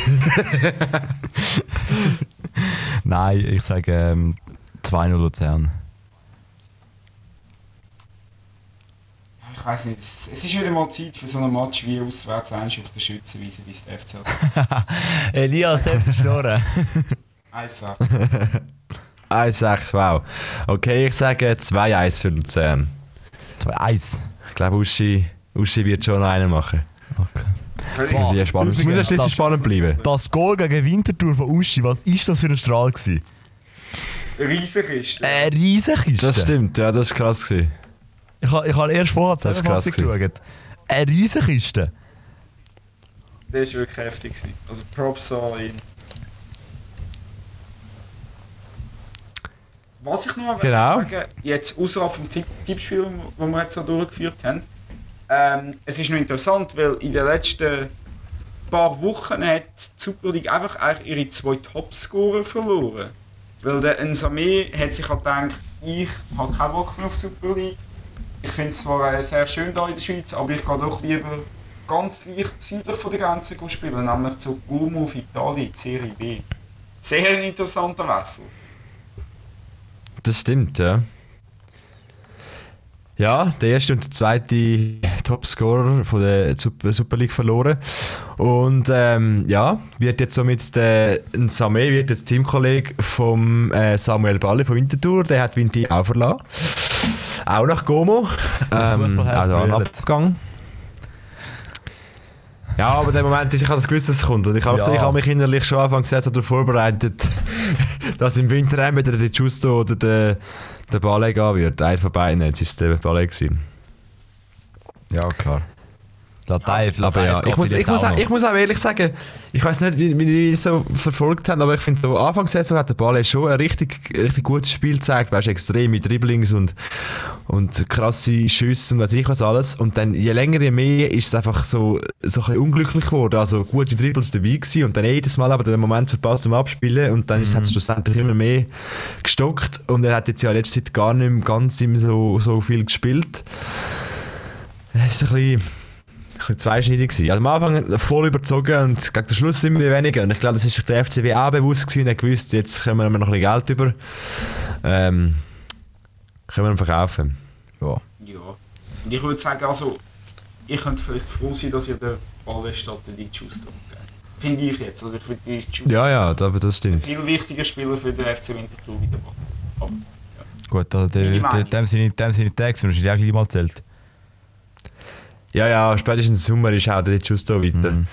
[3.04, 4.34] Nein, ich sage ähm,
[4.82, 5.70] 2-0 Luzern.
[9.60, 12.50] Ich weiß nicht, es, es ist wieder mal Zeit für so einen Match wie auswärts
[12.52, 14.14] eins auf der Schützenwiese, wie es der FC
[14.70, 14.88] hat.
[15.34, 15.82] Elias,
[16.16, 16.62] Schnorren.
[17.52, 17.96] 1-8.
[19.28, 20.22] 1-6, wow.
[20.66, 22.88] Okay, ich sage 2-1 für Luzern.
[23.62, 24.20] 2-1.
[24.48, 26.80] Ich glaube, Uschi, Uschi wird schon noch einen machen.
[27.18, 27.44] Okay.
[27.98, 29.98] Das muss ja spannend, das muss ja schließlich spannend bleiben.
[30.02, 33.22] Das Goal gegen Winterthur von Uschi, was ist das für ein Strahl gewesen?
[34.38, 35.20] Riesig ist.
[35.20, 37.46] Äh, riesig ist Das stimmt, ja, das war krass.
[37.46, 37.70] Gewesen.
[38.40, 40.32] Ich habe ich ha erst vorher die Zusammenfassung geschaut.
[40.88, 41.92] Eine Riesenkiste.
[43.48, 44.32] Der war wirklich heftig.
[44.32, 44.54] gewesen.
[44.68, 45.74] Also Props an ihn.
[50.02, 51.00] Was ich noch Genau.
[51.00, 54.60] sagen jetzt außerhalb vom Tipp Tippspiel, das wir jetzt so durchgeführt haben,
[55.28, 57.88] ähm, es ist noch interessant, weil in den letzten
[58.70, 63.10] paar Wochen hat die Super League einfach eigentlich ihre zwei Topscorer verloren.
[63.62, 67.54] Weil der Nsame hat sich halt gedacht, ich habe keinen Bock mehr auf die Super
[67.54, 67.76] League.
[68.42, 71.02] Ich finde es zwar äh, sehr schön hier in der Schweiz, aber ich gehe doch
[71.02, 71.38] lieber
[71.86, 76.38] ganz leicht südlich von der Grenze spielen, nämlich zu Como auf Italien, Serie B.
[77.00, 78.44] Sehr ein interessanter Wechsel.
[80.22, 81.02] Das stimmt, ja.
[83.16, 87.76] Ja, der erste und der zweite Topscorer von der Super, League verloren.
[88.38, 94.64] Und ähm, ja, wird jetzt somit der Samé, wird jetzt Teamkollege vom äh, Samuel Balle
[94.64, 96.40] von Winterthur, der hat Winti auch verlassen.
[97.46, 98.28] Auch nach Como.
[98.70, 99.72] Das Fußballherz also ein.
[99.72, 100.36] Abgang.
[102.78, 104.46] Ja, aber der Moment ist, ich habe das gewusst, dass es kommt.
[104.46, 105.12] Und ich habe Ja.
[105.12, 107.22] mich innerlich schon Anfang der Saison darauf vorbereitet,
[108.18, 110.38] dass im Winter entweder der Giusto oder der,
[110.92, 111.82] der Ballet gehen wird.
[111.82, 113.30] Einer von beiden, jetzt war es der Ballet.
[113.30, 113.60] Gewesen.
[115.12, 115.62] Ja, klar.
[116.50, 119.10] Latei, Aber ja, ich muss, ich, muss auch, ich muss auch ehrlich sagen,
[119.52, 122.50] ich weiß nicht, wie, wie die so verfolgt haben, aber ich finde, so Anfang der
[122.50, 125.32] Saison hat der Ballet schon ein richtig, richtig gutes Spiel gezeigt.
[125.32, 126.74] Weißt du, extrem mit Dribblings und,
[127.46, 129.74] und krasse Schüsse und weiß ich was alles.
[129.74, 133.36] Und dann je länger, je mehr ist es einfach so, so ein bisschen unglücklich geworden.
[133.36, 137.12] Also gute Dribbles dabei gewesen und dann jedes Mal aber den Moment verpasst zum Abspielen
[137.12, 138.64] und dann ist hat es schlussendlich immer mehr
[139.22, 142.60] gestockt und er hat jetzt ja letzte Zeit gar nicht mehr ganz im so, so
[142.60, 143.44] viel gespielt.
[144.92, 145.79] Es ist ein bisschen
[146.40, 147.30] bisschen zweischneidig gewesen.
[147.30, 150.22] Also am Anfang voll überzogen und gegen den Schluss immer weniger.
[150.22, 152.82] Und ich glaube, das ist sich der FCB auch bewusst gewesen und hat gewusst, jetzt
[152.82, 153.94] können wir noch ein bisschen Geld über.
[154.84, 155.36] Ähm,
[156.46, 157.36] können wir ihn verkaufen.
[157.80, 158.00] Ja.
[158.26, 158.40] Ja.
[159.04, 159.98] Und ich würde sagen, also,
[160.66, 163.76] ich könnte vielleicht froh sein, dass ihr den Ball statt den Schuster gegeben
[164.38, 165.02] Finde ich jetzt.
[165.02, 167.04] Also ich finde die Schuster Ja, ja, da- das ein stimmt.
[167.04, 169.32] viel wichtiger Spieler für den FC Winterthur wie der Ball.
[169.80, 169.90] Aber,
[170.68, 173.82] Gut, also dem sind dem sind die Tags, ist ja gleich mal zählt.
[175.52, 178.04] Ja, ja, spätestens im Sommer ist auch der Justo weiter.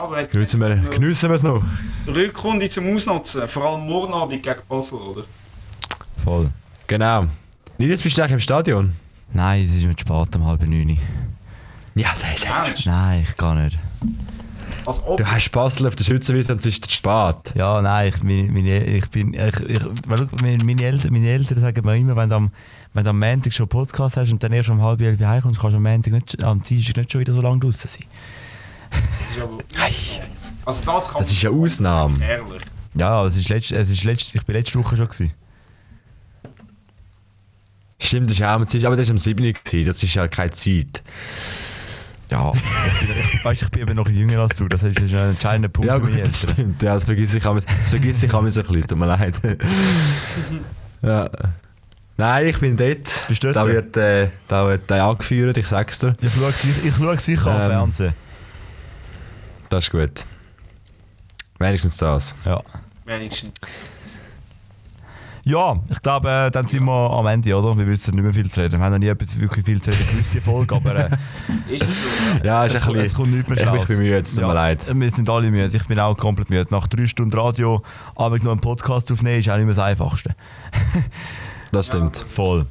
[0.00, 1.62] aber jetzt Geniessen wir, geniessen wir es noch.
[2.06, 5.22] Rückrunde zum Ausnutzen, vor allem morgen Abend gegen Basel, oder?
[6.16, 6.50] Voll.
[6.88, 7.26] Genau.
[7.78, 8.92] Nils, bist du eigentlich im Stadion?
[9.32, 10.98] Nein, es ist mit spät um halb neun.
[11.94, 12.86] Ja, sagst Ernst?
[12.86, 13.78] Nein, ich kann nicht.
[14.84, 17.54] Als ob Du hast Basel auf der Schützenwiese und es ist spät.
[17.54, 19.32] Ja, nein, ich, meine, meine, ich bin.
[19.32, 22.50] Ich, ich, meine, Eltern, meine Eltern sagen mir immer, wenn du am,
[22.94, 25.60] wenn du am Montag schon einen Podcast hast und dann erst um halb elf heimkommst,
[25.60, 28.04] kannst du am Montag nicht, am Dienstag nicht schon wieder so lange draußen sein.
[29.20, 30.26] Das ist aber Ausnahme.
[30.64, 32.24] Also das kann Das ist eine Ausnahme.
[32.24, 32.62] Ehrlich.
[32.94, 35.08] Ja, es ist letzt, es ist letzt, ich bin letzte Woche schon.
[35.08, 35.32] Gewesen.
[37.98, 39.44] Stimmt, das ist auch am Dienstag, aber das war am 7.
[39.44, 41.02] Uhr, gewesen, das ist ja keine Zeit.
[42.30, 42.52] Ja,
[43.00, 45.14] ich, bin, ich, weißt, ich bin eben noch jünger als du, das heißt, das ist
[45.14, 46.52] ein entscheidender Punkt Ja, für gut, mich das jetzt.
[46.52, 46.82] stimmt.
[46.82, 49.34] Ja, das vergesse ich auch das vergesse ich auch so ein bisschen, tut mir leid.
[51.02, 51.30] ja.
[52.22, 53.24] Nein, ich bin dort.
[53.26, 53.56] Bist du dort?
[53.56, 56.14] Da wird, äh, da wird äh, angeführt, ich sag's dir.
[56.20, 58.14] Ich schaue sicher, ich schaue sicher am Ähm, Fernsehen.
[59.68, 60.24] Das ist gut.
[61.58, 62.36] Wenigstens das.
[62.44, 62.62] Ja.
[63.06, 63.52] Wenigstens.
[65.44, 67.76] Ja, ich glaube, äh, dann sind wir am Ende, oder?
[67.76, 68.78] Wir wissen nicht mehr viel zu reden.
[68.78, 71.10] Wir haben noch nie etwas wirklich viel zu reden gewusst, die Folge, aber äh,
[71.68, 72.06] Ist es so?
[72.44, 73.88] Ja, ist es, ein kommt- bisschen, es kommt nichts mehr ich Schlaues.
[73.88, 74.86] bin müde, es tut mir leid.
[74.94, 75.76] Wir sind alle müde.
[75.76, 76.66] Ich bin auch komplett müde.
[76.70, 77.82] Nach drei Stunden Radio
[78.14, 80.36] abends noch einen Podcast aufnehmen, ist auch nicht mehr das Einfachste.
[81.72, 82.16] Das stimmt.
[82.16, 82.66] Voll.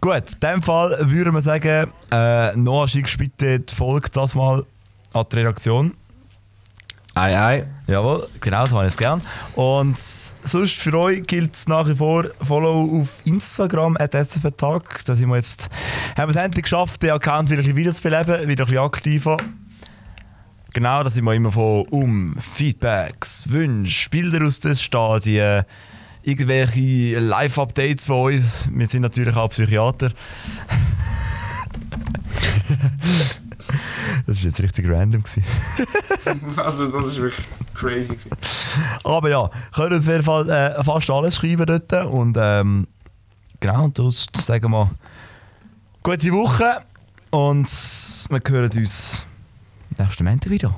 [0.00, 4.64] Gut, in dem Fall würden wir sagen, äh, Noah, schickst bitte die Folge das mal
[5.12, 5.94] an die Redaktion.
[7.14, 7.66] Ei, ei.
[7.86, 9.20] Jawohl, genau, so habe ich es gern.
[9.54, 15.04] Und sonst für euch gilt es nach wie vor Follow auf Instagram, at SFTag.
[15.04, 15.68] Da sind wir jetzt,
[16.16, 19.38] haben wir es endlich geschafft, den Account wieder ein bisschen wiederzubeleben, wieder ein bisschen aktiver.
[20.72, 25.64] Genau, da sind wir immer von um Feedbacks, Wünsche, Bilder aus den Stadien,
[26.24, 28.68] irgendwelche Live-Updates von uns.
[28.72, 30.10] Wir sind natürlich auch Psychiater.
[34.26, 35.22] das war jetzt richtig random.
[35.22, 35.44] Gewesen.
[36.56, 38.14] Also das ist wirklich crazy.
[38.14, 38.30] gewesen.
[39.04, 41.92] Aber ja, können uns auf jeden Fall äh, fast alles schreiben dort.
[42.06, 42.86] Und ähm,
[43.60, 44.90] genau, und das sagen wir
[46.02, 46.82] gute Woche.
[47.30, 47.68] Und
[48.30, 49.26] wir hören uns
[49.98, 50.74] nächsten Montag wieder.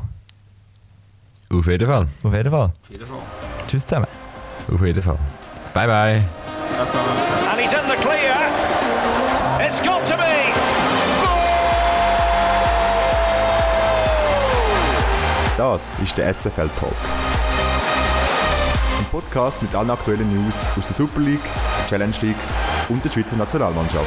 [1.51, 2.09] Auf jeden Fall.
[2.22, 2.64] Auf jeden Fall.
[2.64, 3.20] Auf jeden Fall.
[3.68, 4.25] Tschüss zusammen.
[4.72, 5.18] Auf jeden Fall.
[5.72, 6.22] Bye, bye.
[6.76, 7.02] That's all.
[7.50, 8.34] And he's in the clear.
[9.60, 10.52] It's got to be.
[15.56, 16.92] Das ist der SFL Talk.
[18.98, 21.40] Ein Podcast mit allen aktuellen News aus der Super League,
[21.88, 22.36] Challenge League
[22.88, 24.06] und der Schweizer Nationalmannschaft.